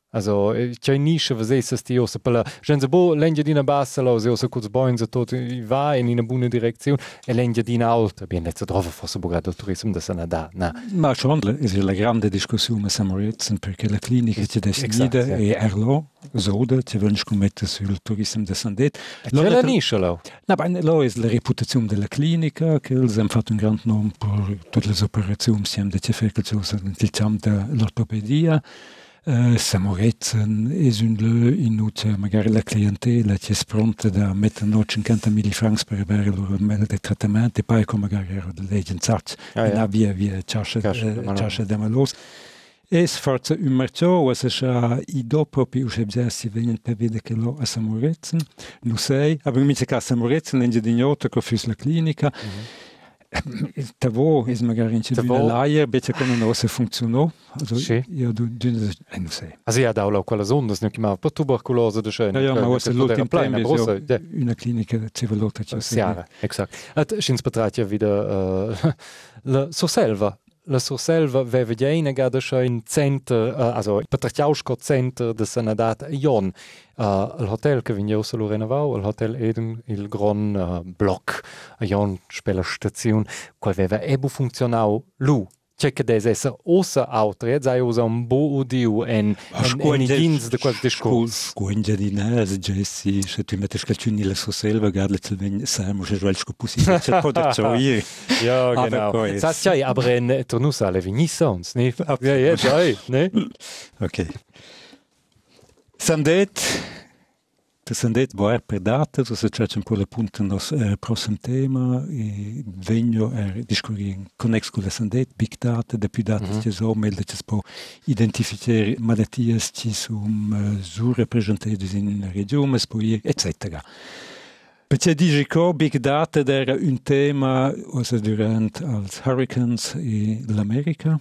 Also 0.09 0.53
tgei 0.79 0.97
nische 0.97 1.37
was 1.37 1.51
es 1.51 1.73
as 1.73 1.83
die 1.83 1.99
osse 1.99 2.19
pella. 2.19 2.41
Gen 2.61 2.79
se 2.79 2.87
bo 2.87 3.13
lenja 3.13 3.43
dina 3.43 3.61
bassela 3.61 4.17
se 4.19 4.29
osse 4.29 4.47
kurz 4.47 4.69
boin 4.69 4.97
se 4.97 5.05
tot 5.07 5.33
va 5.67 5.95
in 5.97 6.07
ina 6.07 6.23
buna 6.23 6.47
direktion 6.47 6.97
e 7.25 7.33
lenja 7.33 7.61
dina 7.61 7.89
alta. 7.89 8.25
Bien 8.25 8.41
letza 8.43 8.63
drova 8.63 8.89
fosse 8.89 9.19
boga 9.19 9.41
del 9.41 9.53
turismo 9.53 9.91
da 9.91 9.99
sana 9.99 10.25
da. 10.25 10.49
Na. 10.53 10.71
Ma 10.93 11.13
schon 11.13 11.41
is 11.59 11.75
la 11.75 11.93
grande 11.93 12.29
discussione 12.29 12.87
sa 12.87 13.03
Moritzen 13.03 13.59
perché 13.59 13.89
la 13.89 13.99
clinica 13.99 14.45
ti 14.45 14.59
decide 14.59 15.35
e 15.35 15.49
erlo 15.49 16.11
zoda 16.33 16.81
ti 16.81 16.97
vens 16.97 17.23
commette 17.23 17.65
sul 17.65 17.97
turismo 18.01 18.45
da 18.45 18.53
sandet. 18.53 18.97
Lo 19.31 19.41
la 19.41 19.61
nische 19.61 19.97
lo. 19.97 20.21
Na 20.45 20.55
ba 20.55 20.69
lo 20.69 21.03
is 21.03 21.17
la 21.17 21.27
reputazione 21.27 21.85
della 21.85 22.07
clinica 22.07 22.79
che 22.79 22.93
il 22.93 23.09
sem 23.09 23.27
fatto 23.27 23.51
un 23.51 23.57
grand 23.57 23.81
nom 23.83 24.09
per 24.17 24.57
tutte 24.69 24.87
le 24.87 24.95
operazioni 25.01 25.65
siam 25.65 25.89
de 25.89 25.99
ti 25.99 26.13
fer 26.13 26.31
che 26.31 26.43
ci 26.43 26.57
sono 26.61 26.93
il 26.97 27.09
tiam 27.09 27.35
dell'ortopedia. 27.37 28.63
Eh, 29.27 29.57
samorecen 29.57 30.71
es 30.71 31.01
un 31.01 31.17
lö 31.19 31.51
in 31.51 31.81
ut 31.81 32.05
eh, 32.05 32.15
magari 32.15 32.49
la 32.49 32.61
clientela 32.61 33.35
che 33.35 33.51
es 33.51 33.65
pronta 33.65 34.07
da 34.09 34.33
metter 34.33 34.65
noch 34.65 34.85
50 34.85 35.29
mil 35.31 35.51
francs 35.51 35.83
per 35.83 35.99
avere 35.99 36.31
loro 36.31 36.55
de 36.57 36.97
trattamento 36.97 37.59
e 37.59 37.63
poi 37.63 37.83
come 37.83 38.07
magari 38.07 38.37
era 38.37 38.49
de 38.53 38.65
legend 38.69 39.01
sats 39.01 39.35
ah, 39.55 39.67
ja. 39.67 39.85
via 39.85 40.13
via 40.13 40.41
chasche 40.45 40.79
chasche 40.79 41.65
de 41.65 41.75
malos. 41.75 42.13
Es 42.89 43.17
forza 43.17 43.53
un 43.53 43.73
marcio, 43.73 44.31
es 44.31 44.45
es 44.45 44.61
a 44.63 44.97
i 45.07 45.27
dopo 45.27 45.65
più 45.65 45.89
se 45.89 46.05
bzessi 46.05 46.47
venien 46.47 46.77
per 46.81 46.95
vede 46.95 47.19
che 47.21 47.33
lo 47.33 47.57
a 47.59 47.65
samorezen, 47.65 48.39
nu 48.83 48.95
sei, 48.95 49.37
aber 49.43 49.61
mi 49.61 49.75
se 49.75 49.83
ca 49.83 49.99
samorezen, 49.99 50.59
l'enge 50.59 50.79
di 50.79 50.93
gnoto, 50.93 51.27
che 51.27 51.41
fus 51.41 51.65
la 51.65 51.75
clinica, 51.75 52.31
mm 52.33 52.47
-hmm. 52.47 52.86
Tavo. 53.97 54.45
si 56.53 56.67
funzionò. 56.67 57.29
Also, 57.59 57.75
Sì. 57.75 58.03
io 58.09 58.31
do 58.31 58.47
dünne, 58.49 58.91
eh, 59.09 59.19
non 59.19 59.29
sai. 59.29 59.53
Also, 59.63 59.81
ja, 59.81 59.91
da 59.91 60.05
quella 60.23 60.43
sonda, 60.43 60.73
non 60.79 60.89
chiamava 60.89 61.17
per 61.17 61.33
tuberculose 61.33 62.01
ma 62.31 62.39
ja. 62.39 62.53
una 62.53 62.93
ci 65.11 65.25
Siara, 65.79 66.25
exakt. 66.39 66.75
At 66.93 67.13
schins 67.19 67.41
betrat 67.41 67.77
ja 67.77 67.85
wieder 67.85 68.75
la 69.43 69.67
Surselva. 69.71 70.37
La 70.69 70.79
Surselva 70.79 71.43
veve 71.43 71.75
ja 71.79 71.87
ina 71.87 72.11
gada 72.11 72.41
scho 72.41 72.59
in 72.59 72.81
center, 72.83 73.53
uh, 73.55 73.77
also 73.77 74.01
Petrachausko 74.09 74.75
center 74.75 75.33
de 75.33 75.45
Sanadat 75.45 76.09
Jon. 76.09 76.51
Uh, 76.97 77.31
il 77.39 77.47
hotel 77.47 77.81
che 77.81 77.93
vigno 77.93 78.21
solo 78.21 78.47
renovau, 78.47 78.97
il 78.97 79.05
hotel 79.05 79.35
Eden, 79.35 79.81
il 79.85 80.09
gran 80.09 80.55
uh, 80.55 80.83
block 80.83 81.39
a 81.79 81.85
Jon 81.85 82.19
spela 82.27 82.63
stazione, 82.63 83.23
qual 83.57 83.75
veve 83.75 84.01
ebu 84.01 84.27
funzionau 84.27 85.01
lu 85.19 85.47
c'è 85.77 85.93
che 85.93 86.03
des 86.03 86.25
esser 86.25 86.55
ossa 86.63 87.07
autre, 87.07 87.53
e 87.53 87.61
zai 87.61 87.79
usa 87.79 88.01
un 88.01 88.25
bo 88.25 88.55
udiu 88.57 89.03
en 89.05 89.35
en 89.53 90.01
igins 90.01 90.49
de 90.49 90.57
quel 90.57 90.75
discurs. 90.81 91.51
Scuengia 91.51 91.95
di 91.95 92.11
nas, 92.11 92.57
Jesse, 92.57 93.21
se 93.21 93.43
tu 93.43 93.57
mettes 93.57 93.85
calciuni 93.85 94.23
la 94.23 94.33
so 94.33 94.51
selva, 94.51 94.89
gadle 94.89 95.19
zu 95.21 95.35
ven 95.35 95.65
sam, 95.65 96.03
se 96.03 96.15
joel 96.15 96.35
sco 96.35 96.53
pusi, 96.53 96.81
c'è 96.81 97.21
po 97.21 97.31
da 97.31 97.51
gioie. 97.51 98.03
Ja, 98.41 98.73
genau. 98.73 99.37
Sa 99.37 99.53
c'è, 99.53 99.81
aber 99.81 100.07
en 100.09 100.43
tornus 100.47 100.81
alle 100.81 100.99
venissons, 100.99 101.75
ne? 101.75 101.93
Ja, 102.21 102.35
ja, 102.35 102.55
c'è, 102.55 102.95
ne? 103.07 103.31
Ok. 103.99 104.25
Sandet, 105.97 106.59
sandet 107.93 108.33
boer 108.33 108.61
per 108.61 108.79
data, 108.79 109.23
so 109.23 109.35
se 109.35 109.49
c'è 109.49 109.65
un 109.75 109.83
po' 109.83 109.95
la 109.95 110.05
punta 110.05 110.43
nos 110.43 110.71
eh, 110.71 110.95
prossimo 110.97 111.37
tema, 111.39 112.05
e 112.09 112.63
vengo 112.65 113.31
er 113.31 113.63
discorri 113.63 114.09
in 114.09 114.25
connex 114.35 114.69
con 114.69 114.83
la 114.83 114.89
sandet, 114.89 115.29
big 115.35 115.55
data, 115.57 115.97
da 115.97 116.07
più 116.07 116.23
data 116.23 116.47
Mhm. 116.47 116.59
che 116.61 116.71
so, 116.71 116.93
melda 116.93 117.23
che 117.23 117.35
po 117.45 117.61
identificare 118.05 118.95
malattie 118.99 119.59
ci 119.59 119.93
sono 119.93 120.25
uh, 120.25 120.81
su 120.81 121.13
rappresentate 121.13 121.77
in 121.97 122.07
una 122.07 122.31
regione, 122.31 122.77
poi 122.87 123.19
eccetera. 123.23 123.81
Perché 124.87 125.13
dice 125.15 125.45
che 125.45 125.73
big 125.73 125.97
data 125.97 126.39
era 126.45 126.73
un 126.73 127.01
tema 127.03 127.73
also 127.93 128.19
durante 128.19 128.85
als 128.85 129.21
Hurricanes 129.25 129.95
in 129.95 130.45
l'America, 130.47 131.19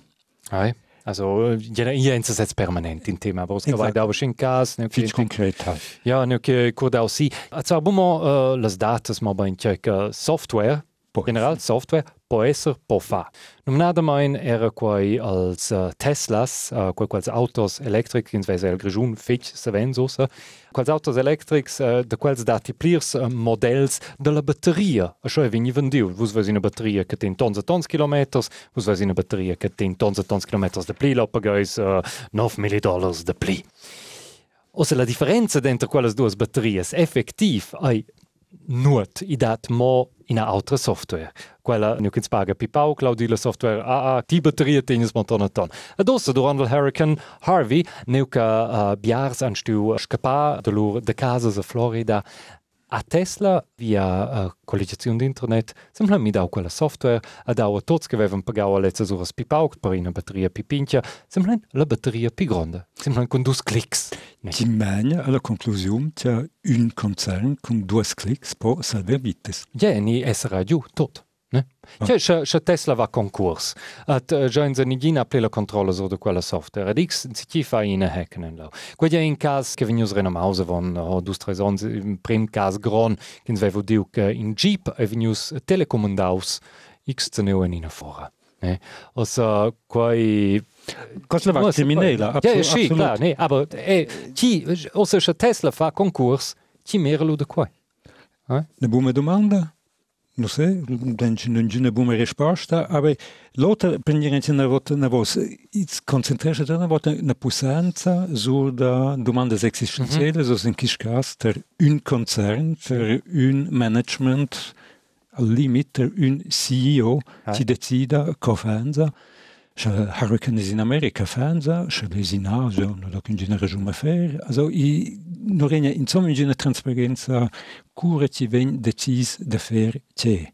Ai. 0.51 0.73
Also, 1.07 1.53
ja, 1.53 1.89
ja, 1.93 2.15
ins 2.15 2.37
jetzt 2.37 2.57
permanent 2.57 3.07
in 3.07 3.21
Thema, 3.21 3.43
aber 3.43 3.55
es 3.55 3.65
Exakt. 3.65 3.79
vai 3.79 3.93
da 3.93 4.11
in 4.11 4.37
cas, 4.37 4.77
viel 4.91 5.09
konkret 5.11 5.65
halt. 5.65 5.81
Ja, 6.03 6.27
ne, 6.27 6.41
che 6.41 6.73
curda 6.73 7.01
aussi. 7.01 7.31
Also, 7.51 7.77
abbiamo 7.77 8.55
uh, 8.55 8.57
las 8.57 8.77
datas, 8.77 9.21
ma 9.21 9.33
ben 9.33 9.55
c'è 9.55 9.79
che 9.79 10.09
software, 10.11 10.85
general 11.25 11.61
software, 11.61 12.03
può 12.27 12.43
essere, 12.43 12.77
può 12.87 12.99
fa. 12.99 13.31
Non 13.65 13.77
nada 13.77 14.01
mein 14.01 14.37
era 14.37 14.71
quai 14.71 15.19
als 15.19 15.71
uh, 15.71 15.91
Teslas, 15.97 16.71
uh, 16.73 16.93
quai 16.95 17.09
quals 17.09 17.29
autos 17.29 17.79
electric, 17.81 18.33
in 18.33 18.43
vez 18.43 18.63
el 18.63 18.77
grigiun 18.77 19.15
fetch 19.17 19.55
se 19.55 19.71
vensosa, 19.71 20.29
quals 20.73 20.89
autos 20.89 21.17
electrics, 21.17 21.79
uh, 21.79 22.03
de 22.03 22.17
quals 22.17 22.43
dati 22.45 22.75
plirs 22.75 23.15
uh, 23.15 23.29
models 23.31 24.01
de 24.19 24.43
batteria. 24.43 25.13
Això 25.23 25.45
è 25.45 25.49
vegni 25.49 25.73
vendiu. 25.73 26.11
Vus 26.11 26.33
vesi 26.33 26.51
una 26.51 26.61
batteria 26.61 27.05
che 27.05 27.17
ten 27.17 27.37
tons 27.37 27.59
e 27.59 27.63
tons 27.63 27.87
kilometers, 27.87 28.51
vus 28.75 28.87
vesi 28.87 29.05
una 29.05 29.15
batteria 29.15 29.57
che 29.57 29.71
ten 29.75 29.97
tons 29.97 30.19
e 30.19 30.27
tons 30.27 30.45
kilometers 30.45 30.87
de 30.87 30.95
pli, 30.95 31.15
lo 31.15 31.29
pagais 31.29 31.77
uh, 31.77 32.01
9 32.33 32.61
mili 32.61 32.81
dollars 32.81 33.23
de 33.23 33.35
pli. 33.35 33.63
O 34.79 34.85
se 34.85 34.95
la 34.95 35.05
differenza 35.05 35.59
dentro 35.59 35.89
quelle 35.89 36.13
due 36.13 36.31
batterie 36.37 36.85
è 36.91 37.07
nuot 38.67 39.23
i 39.23 39.37
dat 39.37 39.69
mo 39.69 40.09
in 40.27 40.39
altra 40.39 40.77
software. 40.77 41.31
Quella 41.63 41.97
nu 42.01 42.11
kins 42.11 42.29
paga 42.29 42.55
pipau, 42.55 42.95
claudi 42.95 43.29
la 43.29 43.37
software 43.37 43.83
a 43.83 44.17
a 44.17 44.23
ti 44.23 44.41
batteria 44.41 44.83
tenis 44.83 45.15
montona 45.15 45.49
ton. 45.49 45.71
Ed 45.99 46.09
ossa 46.09 46.33
durant 46.33 46.61
Hurricane 46.61 47.17
Harvey 47.41 47.85
nu 48.07 48.25
ca 48.27 48.47
uh, 48.67 48.97
biars 48.97 49.43
an 49.43 49.55
scapà 49.55 50.61
de 50.63 50.71
lur 50.71 51.01
de 51.01 51.15
casas 51.15 51.59
a 51.59 51.63
Florida 51.63 52.25
a 52.89 53.03
Tesla 53.03 53.65
via 53.77 54.45
uh, 54.45 54.53
collegazione 54.65 55.17
d'internet 55.17 55.73
sembra 55.91 56.19
mi 56.19 56.31
dau 56.31 56.49
quella 56.49 56.69
software 56.69 57.21
a 57.45 57.53
dau 57.53 57.77
a 57.77 57.81
tots 57.81 58.07
che 58.07 58.15
avevano 58.15 58.43
pagato 58.43 58.77
a 58.77 58.81
lezza 58.81 59.05
suras 59.05 59.33
pipau 59.33 59.71
per 59.81 59.93
una 59.93 60.11
batteria 60.11 60.49
pipincha 60.49 61.03
sembra 61.27 61.59
la 61.71 61.85
batteria 61.85 62.31
più 62.31 62.47
grande 62.47 62.89
sembra 62.93 63.27
con 63.27 63.43
due 63.43 63.55
clicks 63.63 64.11
Ne. 64.47 64.53
Ci 64.53 64.65
mena 64.67 65.25
alla 65.25 65.41
conclusione 65.41 66.11
c'è 66.15 66.49
un 66.69 66.91
concern 66.95 67.57
con 67.61 67.85
due 67.85 68.05
clicks 68.15 68.55
può 68.55 68.81
salvare 68.81 69.19
vite. 69.19 69.53
Ja, 69.73 69.99
ni 69.99 70.23
essere 70.23 70.63
giù, 70.63 70.81
tot. 70.93 71.26
Che 71.49 72.61
Tesla 72.63 72.95
war 72.95 73.09
konkurs. 73.09 73.75
Et 74.07 74.33
join 74.51 74.75
se 74.75 74.85
nigin 74.85 75.19
apple 75.19 75.41
la 75.41 75.49
controllo 75.49 75.93
so 75.93 76.09
de 76.09 76.19
quella 76.19 76.41
software. 76.41 76.91
Ed 76.91 76.99
X 77.05 77.29
si 77.33 77.47
chi 77.47 77.63
fa 77.63 77.83
in 77.83 78.03
heckenen 78.03 78.57
lau. 78.57 78.71
Quei 78.97 79.11
je 79.11 79.19
in 79.19 79.37
cas 79.37 79.75
che 79.75 79.85
vin 79.85 80.05
renom 80.05 80.37
Hause 80.37 80.65
wann 80.67 80.97
ho 80.97 81.21
dus 81.21 81.39
tre 81.39 81.55
son 81.55 81.77
im 81.81 82.19
prim 82.19 82.49
cas 82.49 82.79
gron, 82.79 83.17
gin 83.45 83.57
wei 83.61 83.71
wo 83.73 83.83
diuk 83.83 84.17
in 84.17 84.55
Jeep 84.55 84.93
e 84.99 85.07
vin 85.07 85.33
telekomendaus 85.65 86.59
X 87.09 87.31
ze 87.31 87.43
neuen 87.43 87.73
in 87.73 87.89
fora. 87.89 88.31
Ass 89.15 89.39
quei 89.87 90.61
krimineler. 91.29 92.41
Ja, 92.43 92.63
sì, 92.65 92.89
klar, 92.89 93.19
nee, 93.21 93.35
aber 93.37 93.69
eh, 93.71 94.09
chi 94.35 94.65
ossecher 94.95 95.37
Tesla 95.37 95.71
fa 95.71 95.93
konkurs, 95.93 96.55
chi 96.83 96.99
mehr 96.99 97.23
lo 97.23 97.37
de 97.37 97.47
quei. 97.47 97.71
Ne 98.49 98.89
bume 98.89 99.13
domanda? 99.13 99.76
no 100.37 100.49
sé 100.49 100.83
den 100.87 101.69
dünne 101.69 101.93
boomer 101.93 102.19
esparsta 102.21 102.91
aber 102.91 103.15
lauter 103.55 103.99
pendina 103.99 104.71
wat 104.71 104.91
na 104.91 105.09
vos 105.11 105.39
iets 105.73 106.05
konzentrche 106.05 106.65
dann 106.65 106.91
wat 106.91 107.07
na 107.23 107.35
pusanza 107.35 108.29
so 108.35 108.71
da 108.71 109.17
domandas 109.17 109.63
existenzielle 109.65 110.33
mm 110.33 110.41
-hmm. 110.41 110.49
sos 110.49 110.65
en 110.65 110.75
kichkas 110.75 111.37
ter 111.39 111.55
un 111.81 112.05
konzern 112.05 112.77
ter 112.77 113.23
un 113.27 113.69
management 113.71 114.75
limiter 115.39 116.11
un 116.19 116.43
CEO 116.51 117.21
ti 117.53 117.65
decida 117.65 118.35
kofanza 118.39 119.13
Harriken 119.79 120.57
is 120.57 120.71
in 120.71 120.81
Amerika 120.81 121.27
Fanza, 121.27 121.87
Chile 121.91 122.21
is 122.21 122.33
in 122.33 122.47
Asien 122.47 123.05
oder 123.07 123.21
kun 123.21 123.37
Region 123.37 123.93
faire. 123.93 124.41
Also 124.47 124.71
i 124.71 125.19
non 125.47 125.69
regna, 125.69 125.91
insomma, 125.91 126.29
in 126.31 126.43
una 126.45 126.55
trasparenza 126.55 127.49
cura 127.93 128.27
ci 128.29 128.47
ven 128.47 128.81
decis 128.81 129.41
de 129.43 129.59
faire 129.59 130.03
c'è. 130.15 130.53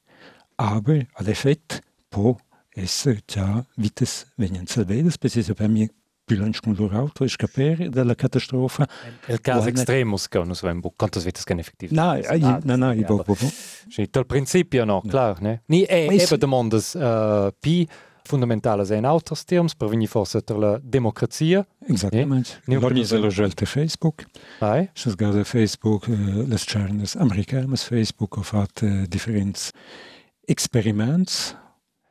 Aber, 0.56 1.06
all'effetto, 1.14 1.76
può 2.08 2.36
essere 2.68 3.22
già 3.26 3.64
vites 3.76 4.32
venien 4.36 4.66
salvedes, 4.66 5.18
perché 5.18 5.54
per 5.54 5.68
me 5.68 5.88
più 6.24 6.36
lunch 6.36 6.60
con 6.62 6.74
loro 6.74 6.96
auto, 6.96 7.24
è 7.24 7.28
scappare 7.28 7.88
dalla 7.88 8.14
catastrofa. 8.14 8.86
El 9.26 9.40
cas 9.40 9.56
Guarda- 9.62 9.70
extremus 9.70 10.28
che 10.28 10.38
non 10.38 10.80
bu 10.80 10.92
quantas 10.96 11.24
vetas 11.24 11.42
che 11.44 11.52
effektiv. 11.54 11.90
No, 11.90 12.10
Ah, 12.12 12.36
no, 12.36 12.60
no, 12.62 12.76
no, 12.76 12.92
no, 12.94 13.06
aber- 13.18 13.52
Sì, 13.88 14.06
dal 14.10 14.24
principio 14.26 14.84
no, 14.84 15.00
klar, 15.00 15.40
ne? 15.40 15.62
Ni 15.66 15.82
e 15.84 16.06
Ma 16.06 16.12
is- 16.12 16.22
eba 16.30 16.36
demandas 16.36 16.94
uh, 16.94 17.50
pi 17.58 17.86
fundamentala 18.28 18.84
sein 18.84 19.04
auters 19.04 19.44
terms 19.44 19.74
per 19.74 19.88
vegnir 19.88 20.08
forsa 20.08 20.40
ter 20.40 20.58
la 20.58 20.78
democrazia. 20.82 21.64
Exactament. 21.88 22.60
Eh? 22.66 22.78
Logni 22.78 23.04
se 23.04 23.18
lo 23.18 23.30
gelte 23.30 23.66
Facebook. 23.66 24.24
Ai. 24.60 24.90
Schas 24.94 25.16
gase 25.16 25.44
Facebook, 25.44 26.08
uh, 26.08 26.42
les 26.48 26.64
charnes 26.64 27.16
americanas 27.16 27.84
Facebook 27.84 28.36
ho 28.36 28.42
fat 28.42 28.82
uh, 28.82 29.04
differents 29.08 29.70
experiments 30.46 31.56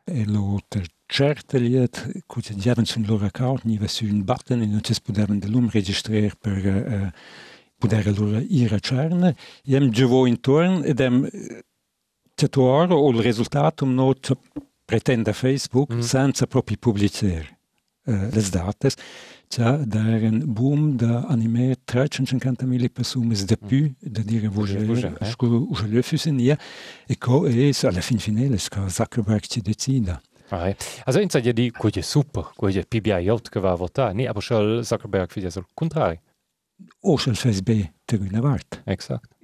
e 0.06 0.26
lo 0.26 0.60
ter 0.68 0.88
certe 1.12 1.60
liet 1.60 2.24
quotidianen 2.28 2.86
sun 2.86 3.06
lor 3.08 3.24
account 3.24 3.64
ni 3.64 3.78
vesu 3.78 4.06
un 4.06 4.24
button 4.24 4.62
e 4.62 4.66
non 4.66 4.84
ci 4.84 4.94
spudevan 4.94 5.40
de 5.40 5.48
lum 5.48 5.70
registrer 5.70 6.36
per 6.36 6.58
uh, 6.66 7.10
puder 7.78 8.06
lor 8.18 8.42
ira 8.48 8.80
charne. 8.80 9.36
Jem 9.64 9.92
givo 9.92 10.26
intorn 10.26 10.84
ed 10.84 11.00
em 11.00 11.26
eh, 11.26 11.62
tatuar 12.36 12.92
o 12.92 13.10
il 13.12 13.22
resultatum 13.22 13.94
not 13.94 14.32
pretende 14.92 15.32
Facebook 15.34 15.94
Mhm. 15.94 16.02
senza 16.02 16.46
proprio 16.48 16.78
pubblicare 16.78 17.60
eh, 18.06 18.30
le 18.32 18.50
date. 18.50 18.90
C'è 19.48 19.64
un 19.64 20.44
boom 20.46 20.96
da 20.96 21.26
animare 21.28 21.76
350.000 21.86 22.90
persone 22.90 23.36
de 23.46 23.58
più, 23.58 23.94
da 24.00 24.22
dire 24.22 24.50
je, 24.50 25.14
eh? 25.20 25.88
le 25.88 26.02
fusinia, 26.02 26.58
e 27.06 27.18
co 27.18 27.46
è 27.48 27.72
alla 27.84 28.02
fin 28.02 28.18
finale, 28.18 28.58
che 28.58 28.90
Zuckerberg 28.90 29.42
ci 29.46 29.62
decida. 29.62 30.22
Ai. 30.50 30.76
Also 31.06 31.20
in 31.20 31.28
ja 31.30 31.52
di 31.52 31.72
quelle 31.72 32.02
super, 32.02 32.52
quelle 32.56 32.84
PBI 32.86 33.30
out 33.30 33.50
che 33.50 33.60
va 33.60 33.72
a 33.72 33.76
votare, 33.76 34.14
ni 34.14 34.26
aber 34.26 34.42
schon 34.42 34.84
Zuckerberg 34.84 35.32
für 35.32 35.42
das 35.42 35.60
contrario. 35.74 36.20
O 37.02 37.14
il 37.26 37.36
FSB 37.36 37.70
te 38.06 38.18
una 38.18 38.42
vart. 38.42 38.82
Exakt. 38.86 39.30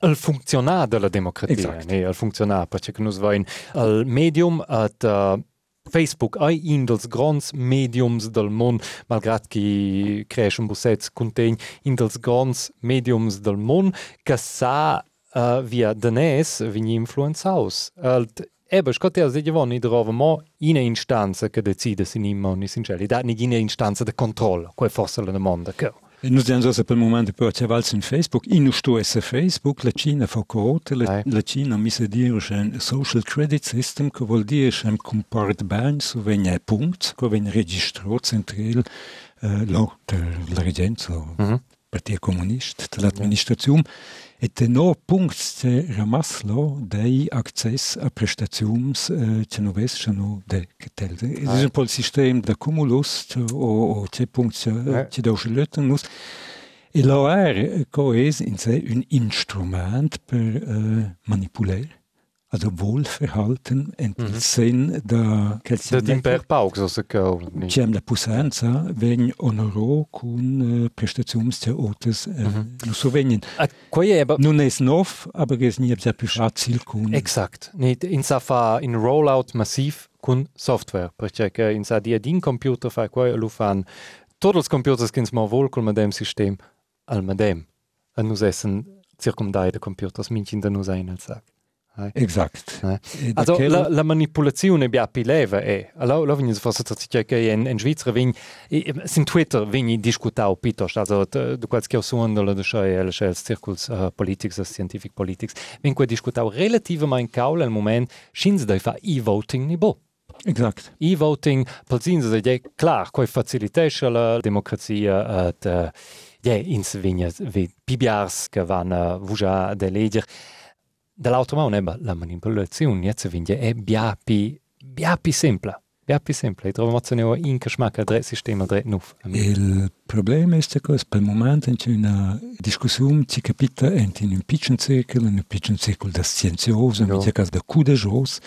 el 0.00 0.14
funcționar 0.14 0.88
de 0.88 0.98
la 0.98 1.08
democrație, 1.08 1.54
Exact. 1.54 1.84
ne, 1.84 1.96
el 1.96 2.12
funcționar, 2.12 2.66
perché 2.66 2.92
che 2.92 3.02
nus 3.02 3.18
vain 3.18 3.46
el 3.74 4.04
medium 4.04 4.64
at 4.66 5.02
uh, 5.02 5.38
Facebook 5.90 6.36
ai 6.40 6.60
in 6.64 6.84
dels 6.84 7.06
grands 7.06 7.52
mediums 7.52 8.28
del 8.30 8.50
món, 8.50 8.80
malgrat 9.06 9.48
que 9.48 10.24
creix 10.28 10.58
un 10.58 10.66
bussets 10.66 11.08
conteny 11.10 11.56
in 11.82 11.94
dels 11.94 12.18
grands 12.20 12.70
mediums 12.80 13.40
del 13.40 13.56
món, 13.56 13.94
que 14.24 14.36
sa 14.36 15.02
uh, 15.34 15.60
via 15.62 15.94
danès 15.94 16.60
vini 16.72 16.94
influenzaus. 16.94 17.90
El 17.96 18.28
Eben, 18.70 18.92
scotte 18.92 19.30
se 19.30 19.40
giovani 19.40 19.76
idrova 19.76 20.12
mo 20.12 20.42
in 20.58 20.76
instanza 20.76 21.48
che 21.48 21.62
decide 21.62 22.04
sin 22.04 22.24
imma 22.24 22.48
ogni 22.48 22.68
sinceri, 22.68 23.06
da 23.06 23.20
ni 23.20 23.34
in 23.38 23.52
instanza 23.52 24.04
de 24.04 24.14
controllo, 24.14 24.72
quella 24.74 24.92
forse 24.92 25.22
la 25.24 25.30
domanda 25.30 25.72
che 25.72 25.90
E 26.20 26.28
noi 26.30 26.40
abbiamo 26.40 26.62
per 26.72 26.96
il 26.96 27.02
momento 27.02 27.32
poi 27.32 27.52
c'è 27.52 27.66
valso 27.66 27.94
in 27.94 28.00
Facebook, 28.00 28.46
in 28.48 28.70
sto 28.72 29.00
su 29.04 29.20
Facebook, 29.20 29.84
la 29.84 29.92
Cina 29.92 30.26
fa 30.26 30.42
corrotte, 30.44 30.96
la, 30.96 31.18
Eh. 31.18 31.22
la 31.26 31.42
Cina 31.42 31.76
mi 31.76 31.90
sa 31.90 32.06
dire 32.06 32.30
un 32.30 32.76
social 32.80 33.22
credit 33.22 33.64
system, 33.64 34.10
che 34.10 34.24
vuol 34.24 34.42
dire 34.44 34.74
un 34.82 34.96
comport 34.96 35.62
bene 35.62 36.00
su 36.00 36.20
ogni 36.24 36.58
punto, 36.64 37.12
che 37.16 37.28
viene 37.28 37.50
registrato 37.52 38.18
centrale, 38.18 38.82
eh, 39.42 39.64
lo, 39.66 39.98
der, 40.04 40.38
la 40.48 40.62
regenza, 40.62 41.12
Mhm. 41.36 41.62
Partito 41.88 42.18
Comunista, 42.18 42.84
dell'amministrazione, 42.90 43.80
e 43.80 43.84
te 43.84 43.88
no 44.68 44.94
punct 45.04 45.34
c'è 45.58 45.84
ramaslo 45.96 46.78
dei 46.80 47.26
access 47.28 47.96
a 47.96 48.08
prestazioni 48.08 48.92
eh, 49.10 49.44
che 49.48 49.60
non 49.60 49.72
vescono 49.72 50.40
de 50.46 50.68
che 50.76 50.90
È 50.94 51.62
un 51.64 51.70
po' 51.70 51.82
il 51.82 51.88
sistema 51.88 52.38
da 52.38 52.54
cumulus 52.54 53.34
o, 53.52 54.06
c'è 54.08 54.26
punct 54.28 54.66
Eh. 54.66 55.08
c'è 55.08 55.20
da 55.22 55.32
uscire 55.32 55.54
E 56.92 57.02
l'OR 57.02 57.54
è 57.56 57.86
in 58.40 58.56
sé 58.56 58.82
un 58.88 59.02
instrument 59.08 60.20
per 60.24 60.38
eh, 60.38 61.16
manipolare, 61.24 62.04
also 62.50 62.70
Wohlverhalten 62.76 63.92
in 63.98 64.14
Mhm. 64.16 64.26
il 64.26 64.40
sen 64.40 65.00
da 65.04 65.60
Da 65.90 66.00
timper 66.00 66.44
pauk, 66.46 66.76
so 66.76 66.88
se 66.88 67.04
che 67.06 67.20
c'è 67.66 67.86
la 67.86 68.00
possenza 68.00 68.86
ven 68.94 69.32
onoro 69.38 70.06
con 70.10 70.84
eh, 70.86 70.90
prestazioni 70.94 71.50
che 71.50 71.70
otes 71.70 72.26
eh, 72.26 72.30
Mhm. 72.42 72.76
non 72.84 72.94
so 72.94 73.10
venien. 73.10 73.40
A 73.58 73.68
quei 73.90 74.10
eba 74.12 74.36
Non 74.38 74.60
è 74.60 74.68
nov, 74.80 75.28
aber 75.32 75.60
es 75.62 75.78
nie 75.78 75.94
sehr 75.98 76.14
più 76.14 76.26
facile 76.28 76.80
con 76.84 77.12
Exakt. 77.14 77.70
Nit 77.74 78.04
in 78.04 78.22
sa 78.22 78.38
fa 78.38 78.78
in 78.80 78.94
rollout 78.94 79.52
massiv 79.54 80.08
con 80.20 80.46
software, 80.54 81.10
perché 81.16 81.50
che 81.50 81.70
in 81.72 81.84
sa 81.84 81.98
dia 82.00 82.18
din 82.18 82.40
computer 82.40 82.90
fa 82.90 83.08
quei 83.08 83.36
lu 83.36 83.48
fan 83.48 83.84
tots 84.38 84.56
els 84.56 84.68
computers 84.68 85.10
che 85.10 85.22
mo 85.32 85.46
vol 85.46 85.68
col 85.68 85.82
medem 85.82 86.10
sistem 86.10 86.56
al 87.04 87.22
medem. 87.22 87.66
A 88.14 88.22
nus 88.22 88.40
essen 88.40 88.84
circumdai 89.18 89.70
de 89.70 89.78
computers 89.78 90.28
mincin 90.30 90.60
da 90.60 90.68
nus 90.70 90.88
ein 90.88 91.08
al 91.10 91.18
sac. 91.18 91.42
Exakt. 92.14 92.80
Eh. 92.84 93.00
E 93.28 93.32
da 93.32 93.40
Also 93.40 93.68
la, 93.68 93.88
la 93.88 94.02
manipulazione 94.02 94.88
bia 94.88 95.06
pi 95.08 95.24
leva 95.24 95.60
è. 95.60 95.90
Allora 95.96 96.26
lo 96.26 96.36
vegni 96.36 96.54
forse 96.54 96.82
tazziche 96.82 97.24
che 97.24 97.50
in 97.50 97.66
in 97.66 97.78
Svizzera 97.78 98.12
vegni 98.12 98.32
sin 99.04 99.24
Twitter 99.24 99.66
vegni 99.66 99.98
discutau 99.98 100.56
pitos, 100.56 100.96
also 100.96 101.24
du 101.24 101.66
quals 101.66 101.86
che 101.86 102.00
suondo 102.00 102.42
de 102.52 102.62
schei 102.62 102.94
el 102.94 103.12
schei 103.12 103.32
uh, 103.88 104.10
politics 104.14 104.60
scientific 104.62 105.12
politics. 105.12 105.54
Vegni 105.80 105.94
que 105.94 106.06
discutau 106.06 106.48
relativamente 106.48 107.32
caul 107.32 107.62
al 107.62 107.70
moment 107.70 108.10
schins 108.32 108.64
de 108.64 108.78
fa 108.78 108.96
e-voting 109.00 109.66
ni 109.66 109.76
bo. 109.76 109.98
Exakt. 110.44 110.94
E-voting 110.98 111.66
palzins 111.86 112.30
è 112.30 112.40
ja 112.40 112.58
klar, 112.76 113.10
coi 113.10 113.26
facilitesce 113.26 114.08
la 114.08 114.38
democrazia 114.38 115.48
et 115.48 115.64
uh, 115.64 115.88
ja 116.42 116.54
ins 116.54 116.96
vigna 116.96 117.28
vi 117.38 117.68
pibiars 117.84 118.48
che 118.48 118.64
van 118.64 118.90
uh, 118.92 119.18
vuja 119.18 119.74
de 119.74 119.90
leger. 119.90 120.24
Dall'altro 121.20 121.56
mano 121.56 121.74
ebba 121.74 121.96
la 122.00 122.14
manipolazione 122.14 123.00
jetzt 123.06 123.26
vigna 123.28 123.56
è 123.56 123.74
biapi 123.74 124.60
biapi 124.84 125.32
sempla. 125.32 125.82
Biapi 126.04 126.32
sempla. 126.32 126.68
E 126.68 126.72
trovo 126.72 126.92
mo 126.92 127.34
in 127.34 127.58
che 127.58 127.68
schmacca 127.68 128.04
dre 128.04 128.22
sistema 128.22 128.64
dre 128.66 128.82
nuf. 128.84 129.16
Il 129.24 129.90
problema 130.06 130.54
è 130.54 130.60
che 130.60 130.80
per 130.80 131.20
il 131.20 131.22
momento 131.22 131.72
c'è 131.74 131.90
una 131.90 132.38
discussione 132.56 133.24
che 133.24 133.40
capita 133.40 133.92
in 133.92 134.12
un 134.30 134.42
piccolo 134.46 134.78
circolo, 134.78 135.26
in 135.26 135.34
un 135.34 135.44
piccolo 135.44 135.76
circolo 135.76 136.12
da 136.12 136.22
scienzioso, 136.22 137.04
No. 137.04 137.20
in 137.20 137.32
caso 137.32 137.50
da 137.50 137.62
courageoso, 137.66 138.38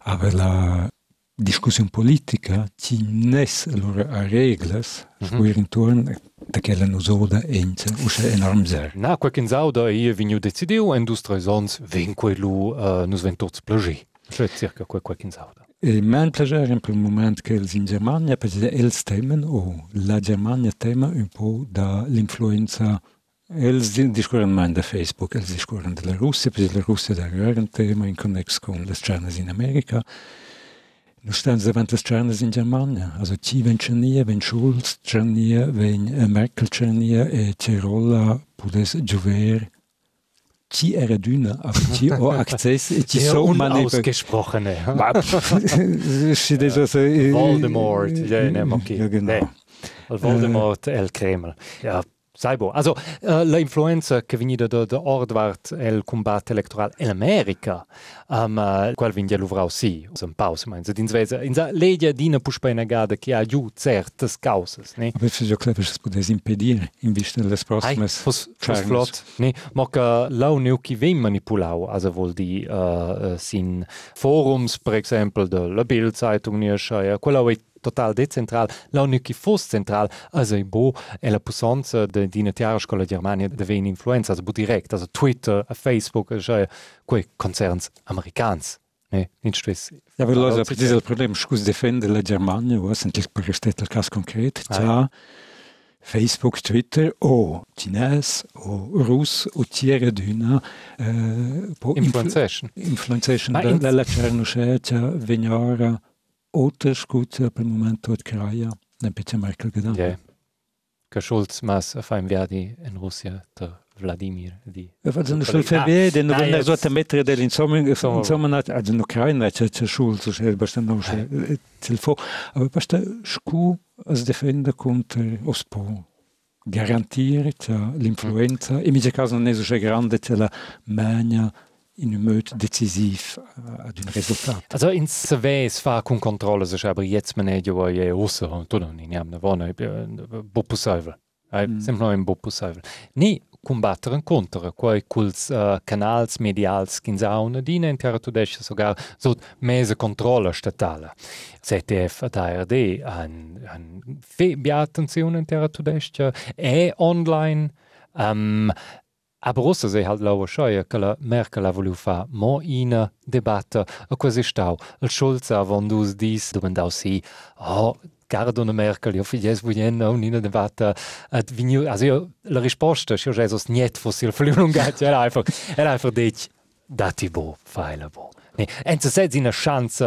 aber 0.00 0.34
la 0.34 0.86
discussione 1.34 1.88
politica 1.90 2.66
ci 2.76 3.02
nes 3.08 3.68
allora 3.72 4.06
a 4.10 4.28
reglas, 4.28 5.08
Mhm. 5.20 5.28
scuoir 5.28 5.56
intorno 5.56 6.12
da 6.56 6.60
che 6.60 6.74
la 6.74 6.86
nosoda 6.86 7.42
ente, 7.42 7.92
usce 8.02 8.32
enorm 8.32 8.64
zer. 8.64 8.92
Na, 8.94 9.16
quel 9.16 9.30
che 9.30 9.46
sauda 9.46 9.90
io 9.90 10.14
vigno 10.14 10.38
decidiu 10.38 10.94
en 10.94 11.04
dus 11.04 11.20
tre 11.20 11.38
sons 11.40 11.78
ven 11.80 12.14
quello 12.14 12.72
uh, 12.74 13.06
nus 13.06 13.22
ven 13.22 13.36
tots 13.36 13.60
plagi. 13.60 14.06
Cioè 14.28 14.48
circa 14.48 14.84
quel 14.84 15.02
quel 15.02 15.16
che 15.16 15.30
sauda. 15.30 15.66
E 15.78 16.00
mein 16.00 16.30
piacere 16.30 16.72
in 16.72 16.80
quel 16.80 16.96
momento 16.96 17.42
che 17.42 17.60
in 17.72 17.84
Germania, 17.84 18.36
perché 18.36 18.70
els 18.70 19.02
temen, 19.02 19.44
o 19.44 19.88
la 20.06 20.18
Germania 20.18 20.72
tema 20.76 21.08
un 21.08 21.28
po' 21.28 21.66
dall'influenza 21.68 23.00
Els 23.48 23.92
discorren 24.10 24.50
mai 24.50 24.72
da 24.72 24.82
Facebook, 24.82 25.36
els 25.36 25.52
discorren 25.52 25.94
della 25.94 26.16
Russia, 26.16 26.50
perché 26.50 26.74
la 26.74 26.84
Russia 26.84 27.14
è 27.14 27.52
un 27.56 27.68
tema 27.68 28.06
in 28.06 28.16
connex 28.16 28.58
con 28.58 28.82
le 28.82 28.94
strane 28.94 29.30
in 29.36 29.48
America. 29.48 30.02
Davanti 31.26 31.92
le 31.92 31.98
strane 31.98 32.36
in 32.38 32.50
Germania. 32.50 33.12
Also 33.18 33.34
ci 33.40 33.60
ven 33.60 33.78
Cernia, 33.78 34.22
ven 34.24 34.40
Schulz, 34.40 35.00
Cernia, 35.02 35.66
ven 35.66 36.06
eh, 36.06 36.26
Merkel 36.28 36.68
Cernia 36.68 37.26
e 37.28 37.54
Cirolla 37.56 38.40
pudes 38.54 38.96
era 40.94 41.16
d'una, 41.16 41.58
aber 41.62 41.80
ci 41.92 42.10
ho 42.10 42.30
access 42.30 42.88
Der 42.88 43.20
so 43.20 43.44
unausgesprochene. 43.44 44.76
eh, 46.94 47.32
Voldemort, 47.32 48.16
ja, 48.18 48.50
ne, 48.50 48.62
okay. 48.62 48.96
Ja, 48.96 49.08
genau. 49.08 49.50
Voldemort 50.08 50.86
e 50.86 50.98
il 50.98 51.10
Kreml. 51.10 51.54
Ja, 51.82 52.02
sai 52.36 52.56
bo. 52.56 52.70
Also, 52.70 52.94
uh, 53.22 53.44
la 53.44 53.58
influenza 53.58 54.22
che 54.22 54.36
venida 54.36 54.66
da, 54.66 54.84
da 54.84 55.00
Ordwart 55.00 55.72
el 55.72 56.04
combat 56.04 56.50
electoral 56.50 56.92
in 56.98 57.08
America, 57.08 57.84
um, 58.28 58.56
uh, 58.56 58.94
quel 58.94 59.12
vinge 59.12 59.36
luvrau 59.36 59.68
si, 59.68 60.06
un 60.20 60.34
paus, 60.34 60.64
du, 60.64 60.92
in 60.96 61.08
Svesa, 61.08 61.42
in 61.42 61.54
sa 61.54 61.70
legge 61.72 62.12
dina 62.12 62.38
puspa 62.38 62.68
in 62.68 62.78
agada 62.78 63.16
che 63.16 63.34
ha 63.34 63.44
giù 63.44 63.68
certas 63.74 64.38
causas, 64.38 64.94
ne? 64.96 65.12
Aber 65.14 65.26
ist 65.26 65.40
ja 65.40 65.56
clever, 65.56 65.82
es 65.82 65.98
pudes 65.98 66.28
impedir 66.28 66.88
in 67.00 67.12
vista 67.12 67.42
des 67.42 67.60
Ai, 67.60 67.66
próximas 67.66 68.18
fos, 68.18 68.48
fos 68.58 68.76
Charmes. 68.78 68.86
flott. 68.86 69.22
Ne, 69.38 69.54
ma 69.72 69.88
che 69.88 70.26
lau 70.30 70.58
neu 70.58 70.78
chi 70.80 70.94
ven 70.94 71.18
manipulau, 71.18 71.86
also 71.86 72.10
vol 72.10 72.32
di 72.32 72.66
uh, 72.68 73.36
sin 73.36 73.86
forums, 74.14 74.78
per 74.78 74.94
exempel, 74.94 75.48
de 75.48 75.58
la 75.58 75.84
Bild-Zeitung, 75.84 76.58
ne, 76.58 76.76
ja, 76.76 77.18
total 77.86 78.12
decentral, 78.14 78.68
lau 78.90 79.06
neu 79.06 79.20
chi 79.22 79.32
fos 79.34 79.62
central, 79.66 80.08
also 80.32 80.58
bo, 80.64 80.92
e 81.20 81.30
la 81.30 81.38
possanza 81.40 82.06
de 82.06 82.26
dinetiara 82.28 82.78
scola 82.78 83.04
Germania 83.04 83.48
de 83.48 83.64
ven 83.64 83.86
influenza, 83.86 84.32
also 84.32 84.42
bo 84.42 84.52
direkt, 84.52 84.92
also 84.92 85.06
Twitter, 85.10 85.64
a 85.68 85.74
Facebook, 85.74 86.34
ja, 86.38 86.66
quei 87.04 87.24
concerns 87.36 87.90
americans. 88.04 88.78
Ne, 89.12 89.28
nicht 89.42 89.56
stress. 89.56 89.90
Ja, 90.18 90.24
aber 90.24 90.34
lo 90.34 90.50
sì, 90.50 90.62
precis 90.64 90.90
il 90.90 91.00
problema, 91.02 91.32
scus 91.34 91.62
defende 91.62 92.08
la 92.08 92.22
Germania, 92.22 92.78
was 92.80 93.06
restet 93.34 93.80
il 93.80 93.86
caso 93.88 94.08
concreto, 94.10 94.62
Ah, 94.68 94.74
già 94.74 95.10
Facebook, 96.00 96.60
Twitter 96.60 97.12
o 97.20 97.62
cines 97.74 98.44
o 98.54 98.90
rus 98.92 99.48
o 99.54 99.64
tiere 99.64 100.12
d'una 100.12 100.62
eh, 100.98 101.72
po 101.78 101.94
influenzation 101.96 102.70
Ma 103.52 103.60
da 103.60 103.70
in- 103.70 103.80
la 103.80 103.90
la 103.90 104.04
cernuscheccia 104.04 105.00
veniora 105.16 106.00
oter 106.56 106.94
scuza 106.94 107.50
per 107.50 107.64
il 107.64 107.70
momento 107.70 108.12
ad 108.12 108.22
kraia, 108.22 108.70
ne 109.00 109.10
pece 109.12 109.36
Merkel 109.36 109.70
gedacht. 109.70 109.98
Ja. 109.98 110.18
Che 111.08 111.20
Schulz 111.20 111.60
mas 111.62 111.96
fa 112.00 112.16
inviadi 112.18 112.74
in 112.84 112.96
Russia 112.98 113.44
der 113.54 113.84
Vladimir 113.98 114.58
di 114.64 114.90
Also 115.04 115.34
non 115.36 115.44
Quello- 115.44 115.62
sul 115.62 115.82
vede, 115.84 116.22
non 116.22 116.34
Ah, 116.34 116.38
venne 116.38 116.56
jetzt- 116.56 116.80
so 116.80 116.86
a 116.86 116.90
mettere 116.90 117.22
dell'insomma, 117.22 117.78
Insomma. 117.78 118.18
insomma, 118.18 118.56
also 118.56 118.92
in 118.92 118.98
Ucraina 118.98 119.48
c'è 119.48 119.68
c'è 119.68 119.86
Schulz, 119.86 120.28
c'è 120.30 120.48
abbastanza 120.50 120.90
non 120.92 121.00
c'è 121.00 121.26
il 121.92 121.96
fo, 121.98 122.16
aber 122.54 122.68
basta 122.68 123.00
scu 123.22 123.78
as 124.06 124.24
defende 124.24 124.74
contro 124.74 125.22
os 125.44 125.62
po 125.64 126.04
garantire 126.64 127.52
l'influenza, 127.96 128.80
e 128.80 128.90
questo 128.90 129.10
caso 129.10 129.34
non 129.38 129.46
è 129.46 129.54
so 129.54 129.78
grande 129.78 130.18
c'è 130.18 130.34
la 130.34 130.50
mania 130.86 131.50
in 131.96 132.14
un 132.14 132.20
modo 132.20 132.54
decisivo 132.54 133.44
ad 133.54 133.98
un 133.98 134.12
risultato. 134.12 134.64
Also 134.68 134.90
in 134.90 135.06
Seves 135.06 135.80
fa 135.80 136.02
con 136.02 136.18
controllo 136.18 136.64
se 136.64 136.86
aber 136.86 137.04
jetzt 137.04 137.36
man 137.36 137.48
jo 137.62 137.88
je 137.88 138.10
osso 138.10 138.64
tu 138.68 138.78
non 138.78 138.98
in 138.98 140.44
bopusaivel. 140.52 141.18
Ai 141.50 141.66
Mm. 141.68 141.78
sempre 141.78 142.04
no 142.04 142.12
in 142.12 142.24
bopusaivel. 142.24 142.82
Ni 143.14 143.40
combattere 143.62 144.20
contro 144.22 144.72
quei 144.72 145.04
culs 145.06 145.48
uh, 145.48 145.78
canals 145.84 146.38
medials 146.38 147.00
che 147.00 147.16
sauna 147.16 147.60
dina 147.60 147.88
in 147.88 147.96
terra 147.96 148.18
tudesce 148.18 148.62
sogar 148.62 148.96
so 149.16 149.34
mese 149.58 149.96
controllo 149.96 150.52
statale. 150.52 151.12
ZDF 151.60 152.22
ad 152.22 152.36
ARD 152.36 153.00
an 153.02 153.60
an 153.66 154.18
fe 154.20 154.56
bia 154.56 154.78
attenzione 154.80 155.38
in 155.38 155.44
terra 155.44 155.68
tudesce 155.68 156.32
e 156.54 156.92
online 156.96 157.72
um, 158.12 158.72
Aber 159.46 159.62
rossa 159.62 159.88
se 159.88 160.02
halt 160.02 160.20
lauer 160.20 160.48
scheie 160.48 160.84
che 160.86 160.98
la 160.98 161.16
Merkel 161.20 161.64
ha 161.64 161.70
volu 161.70 161.94
fa 161.94 162.26
mo 162.30 162.58
ina 162.62 163.12
debatta 163.24 163.86
a 164.08 164.16
quasi 164.16 164.42
stau. 164.42 164.76
Il 165.00 165.08
Schulz 165.08 165.50
ha 165.50 165.62
vandus 165.62 166.16
dis 166.16 166.50
domandau 166.50 166.90
si 166.90 167.22
oh, 167.58 167.94
Gardona 168.26 168.72
Merkel, 168.72 169.14
io 169.14 169.22
figlies 169.22 169.62
vuglien 169.62 170.02
un 170.02 170.24
ina 170.24 170.40
debatta 170.40 170.92
at 171.30 171.52
vignu, 171.54 171.86
also 171.86 172.04
io, 172.04 172.30
la 172.50 172.58
risposta, 172.60 173.14
io 173.14 173.32
Jesus 173.32 173.68
niet 173.68 173.98
fossil 173.98 174.32
fliulungat, 174.32 175.02
era 175.02 175.20
einfach, 175.20 175.46
era 175.76 175.92
einfach 175.92 176.10
dec, 176.10 176.48
dati 176.84 177.30
bo, 177.30 177.56
faila 177.62 178.10
bo. 178.10 178.32
Ne, 178.58 178.66
enza 178.82 179.10
sez 179.10 179.38
ina 179.38 179.52
chance 179.52 180.04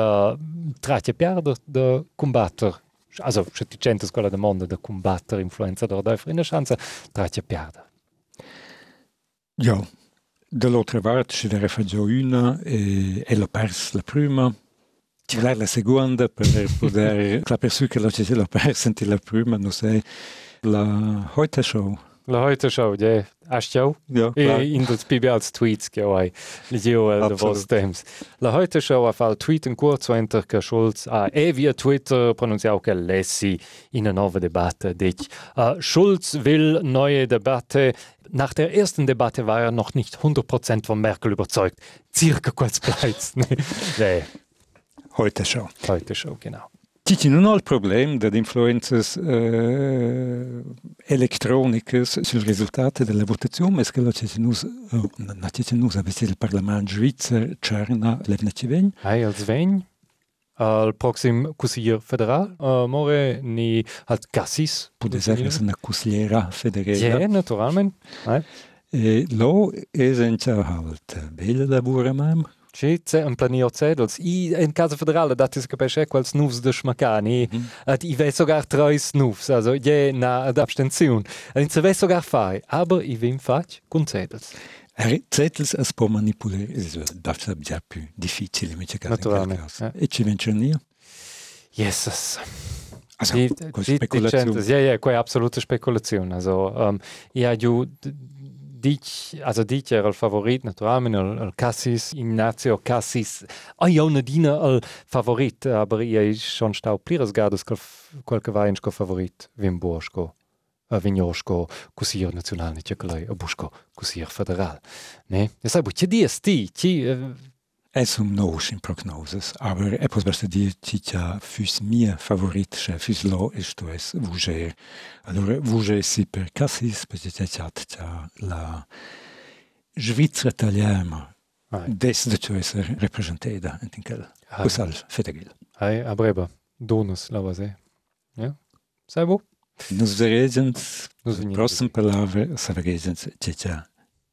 tratja 0.82 1.14
piarda 1.14 1.56
de 1.64 2.04
combatter 2.16 2.76
also 3.22 3.46
se 3.54 3.66
ti 3.66 3.78
quella 4.12 4.30
domanda 4.30 4.66
de 4.66 4.78
combatter 4.82 5.40
influenza 5.40 5.86
da 5.86 6.02
da 6.02 6.18
ina 6.26 6.44
chance 6.44 6.76
tratja 7.14 7.42
piarda. 7.42 7.89
Ja, 9.62 9.78
dall'altra 10.48 11.02
parte 11.02 11.34
ci 11.34 11.50
deve 11.50 11.68
fare 11.68 11.84
già 11.84 12.00
una 12.00 12.58
e, 12.62 13.26
e 13.28 13.36
l'ho 13.36 13.48
persa 13.48 13.98
la 13.98 14.04
prima. 14.04 14.56
Ci 15.26 15.38
vuole 15.38 15.56
la 15.56 15.66
seconda 15.66 16.30
per 16.30 16.66
poter... 16.80 17.42
la 17.44 17.58
persona 17.58 17.90
che 17.90 18.00
l'ho 18.00 18.46
persa 18.46 18.90
la 19.00 19.18
prima, 19.18 19.58
non 19.58 19.74
sai, 19.74 20.02
la 20.62 21.30
Heute 21.36 21.62
Show. 21.62 22.09
Ja. 22.30 23.24
Hast 23.50 23.74
du 23.74 23.80
auch? 23.84 23.96
Ja. 24.08 24.32
In 24.58 24.86
das 24.86 25.04
Bibi 25.06 25.30
als 25.30 25.52
Tweets 25.52 25.90
gewei. 25.90 26.32
Legio 26.70 27.10
el 27.12 27.22
de 27.22 27.32
Absolut. 27.32 27.56
vos 27.56 27.68
temps. 27.68 28.04
La 28.40 28.54
heute 28.54 28.82
show 28.82 29.08
a 29.08 29.14
fal 29.14 29.36
tweeten 29.36 29.76
kurz 29.76 30.10
enter 30.10 30.44
che 30.44 30.62
Schulz 30.62 31.08
a 31.08 31.28
e 31.34 31.52
via 31.54 31.74
Twitter 31.74 32.34
pronunciau 32.36 32.80
che 32.80 32.94
lessi 32.94 33.60
in 33.92 34.06
eine 34.06 34.14
neue 34.14 34.40
Debatte 34.40 34.94
dich. 34.96 35.28
Uh, 35.56 35.82
Schulz 35.82 36.38
will 36.44 36.82
neue 36.84 37.28
Debatte. 37.28 37.94
Nach 38.32 38.54
der 38.54 38.76
ersten 38.76 39.08
Debatte 39.08 39.48
war 39.48 39.62
er 39.62 39.72
noch 39.72 39.96
nicht 39.96 40.18
100% 40.20 40.86
von 40.86 41.02
Merkel 41.02 41.32
überzeugt. 41.32 41.80
Circa 42.16 42.52
kurz 42.52 42.80
bleibt. 42.80 43.34
nee, 43.98 44.24
Heute 45.18 45.44
Show. 45.44 45.68
heute 45.88 46.14
show, 46.14 46.38
genau. 46.40 46.70
Titinonal 47.10 47.64
probleem 47.64 48.20
dat 48.20 48.36
influences 48.36 49.16
uh, 49.18 49.26
eh, 49.26 50.62
elettronicas 51.06 52.20
sul 52.20 52.42
risultato 52.42 53.04
della 53.04 53.24
votazione 53.26 53.84
che 53.84 54.02
la 54.02 54.12
Cetinus, 54.12 54.64
oh, 54.92 55.10
na 55.18 55.50
Cetinus 55.50 55.96
avesse 55.96 56.26
il 56.26 56.38
Parlamento 56.38 56.92
Svizzer 56.92 57.58
Czarna 57.60 58.20
Levnecivegn. 58.26 58.94
Hai 59.02 59.24
als 59.24 59.44
vegn? 59.44 59.88
al 60.54 60.94
proxim 60.94 61.54
cusier 61.56 62.00
federal 62.00 62.56
uh, 62.60 62.66
eh, 62.84 62.88
more 62.88 63.40
ni 63.42 63.84
halt 64.06 64.28
cassis 64.30 64.92
pude 64.98 65.22
ser 65.22 65.40
es 65.46 65.60
una 65.60 65.74
cusiera 65.82 66.52
federal 66.52 66.96
ja 66.96 67.18
yeah, 67.18 67.28
naturalment. 67.28 67.96
Eh, 68.92 69.26
lo 69.32 69.72
es 69.92 70.20
en 70.20 70.38
halt 70.38 71.18
bella 71.32 71.66
da 71.66 71.82
buramam 71.82 72.46
C'è 72.72 73.02
c'è 73.04 73.24
un 73.24 73.36
planio 73.36 73.70
cedels. 73.70 74.18
I 74.18 74.54
in 74.58 74.72
casa 74.72 74.96
federale 74.96 75.36
dat 75.36 75.56
is 75.56 75.66
capisce 75.66 76.06
quals 76.06 76.34
nuvs 76.34 76.60
de 76.60 76.72
schmacani. 76.72 77.48
Mhm. 77.52 77.70
At 77.86 78.04
i 78.04 78.16
ve 78.16 78.32
sogar 78.32 78.66
treis 78.66 79.12
nuvs, 79.12 79.50
also 79.50 79.74
je 79.74 80.12
na 80.14 80.44
ad 80.44 80.58
abstention. 80.58 81.24
In 81.56 81.70
se 81.70 81.82
ve 81.82 81.94
sogar 81.94 82.24
fai, 82.24 82.62
aber 82.68 83.04
i 83.04 83.16
vim 83.16 83.40
fac 83.40 83.82
con 83.88 84.06
cedels. 84.06 84.54
Er 84.94 85.22
Zettels 85.30 85.74
es 85.74 85.94
può 85.94 86.08
manipolare, 86.08 86.68
es 86.74 86.98
darf 87.22 87.56
già 87.60 87.82
più 87.88 88.06
difficile, 88.14 88.74
invece 88.74 88.98
che 88.98 89.08
Naturalmente, 89.08 89.86
eh. 89.94 90.04
E 90.04 90.08
ci 90.08 90.24
vince 90.24 90.52
Jesus. 91.72 92.38
Also, 93.16 93.34
Die, 93.34 93.48
con 93.48 93.84
die, 93.84 93.84
die 93.84 93.96
speculazione. 93.96 94.44
Chances, 94.44 94.68
ja, 94.68 94.78
ja, 94.78 94.98
quei 94.98 95.16
absolute 95.16 95.60
Spekulation. 95.62 96.32
Also, 96.32 96.74
ähm, 96.76 97.00
ja, 97.34 97.54
ju, 97.54 97.86
dic, 98.80 99.06
also 99.44 99.64
dic 99.64 99.92
era 99.92 100.04
ja 100.04 100.08
il 100.08 100.16
favorit 100.16 100.64
naturalment, 100.64 101.16
il, 101.16 101.48
il 101.48 101.54
Cassis, 101.56 102.12
Ignazio 102.14 102.78
Cassis. 102.78 103.46
Oh, 103.78 103.88
io 103.88 104.08
ne 104.10 104.22
dina 104.22 104.56
il 104.68 104.82
favorit, 105.06 105.66
aber 105.66 106.02
io 106.02 106.34
schon 106.34 106.74
stau 106.74 106.98
pliras 106.98 107.32
gadas 107.32 107.64
quel, 107.64 107.80
quel 108.24 108.42
che 108.42 108.52
vai 108.52 108.70
in 108.70 108.76
sco 108.76 108.92
favorit, 108.92 109.50
vim 109.56 109.78
buosco. 109.80 110.34
a 110.90 110.98
äh, 110.98 111.02
vinjosco 111.04 111.68
kusir 111.94 112.34
nacionalni 112.34 112.82
tjekolaj, 112.82 113.28
a 113.28 113.34
äh, 113.34 113.38
buško 113.38 113.70
kusir 113.98 114.30
federal. 114.34 114.80
Ne? 115.30 115.50
Ja, 115.62 115.70
saj 115.70 115.84
bo, 115.86 115.94
če 115.94 116.08
di 116.10 116.24
sti, 116.26 116.58
če 116.74 116.92
som 118.06 118.34
Notion-Prognosis, 118.34 119.54
aber 119.60 120.00
etwas, 120.00 120.26
was 120.26 120.40
dir 120.42 120.72
ja 121.12 121.40
fürs 121.40 121.82
mir 121.82 122.18
Favorit 122.18 122.76
fürs 122.76 123.24
Lo 123.24 123.50
ist 123.50 123.82
es 123.82 124.14
Vouger. 124.14 124.74
Alors, 125.24 125.60
Vouger 125.62 126.04
si 126.04 126.26
per 126.26 126.46
Cassis, 126.54 127.06
petit 127.08 127.34
la 128.40 128.86
Schweizer 129.98 130.50
Italien, 130.50 131.28
des 131.88 132.28
de 132.30 132.38
tu 132.38 132.56
es 132.56 132.74
repräsenté 133.00 133.60
da, 133.60 133.80
tinkel, 133.92 134.28
usal 134.66 134.94
fetegil. 135.10 135.50
Hai, 135.80 136.04
abreba, 136.06 136.50
donus 136.80 137.30
la 137.30 137.42
base. 137.42 137.76
Ja, 138.36 138.56
sai 139.08 139.26
bu? 139.26 139.42
Sa 142.56 142.74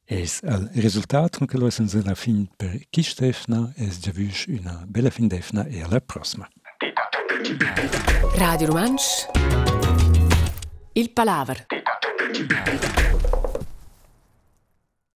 es 0.06 0.42
al 0.44 0.70
risultat 0.74 1.36
con 1.36 1.46
che 1.46 1.58
lo 1.58 1.66
essens 1.66 1.94
la 2.04 2.14
fin 2.14 2.48
per 2.56 2.86
Kistefna, 2.90 3.72
es 3.76 4.00
vus 4.12 4.46
una 4.46 4.84
bella 4.86 5.10
fin 5.10 5.28
defna 5.28 5.66
e 5.66 5.82
alla 5.82 6.00
prossima. 6.00 6.48
Radio 8.36 8.66
Romansch. 8.68 9.26
Il 10.92 11.10
Palaver. 11.10 11.66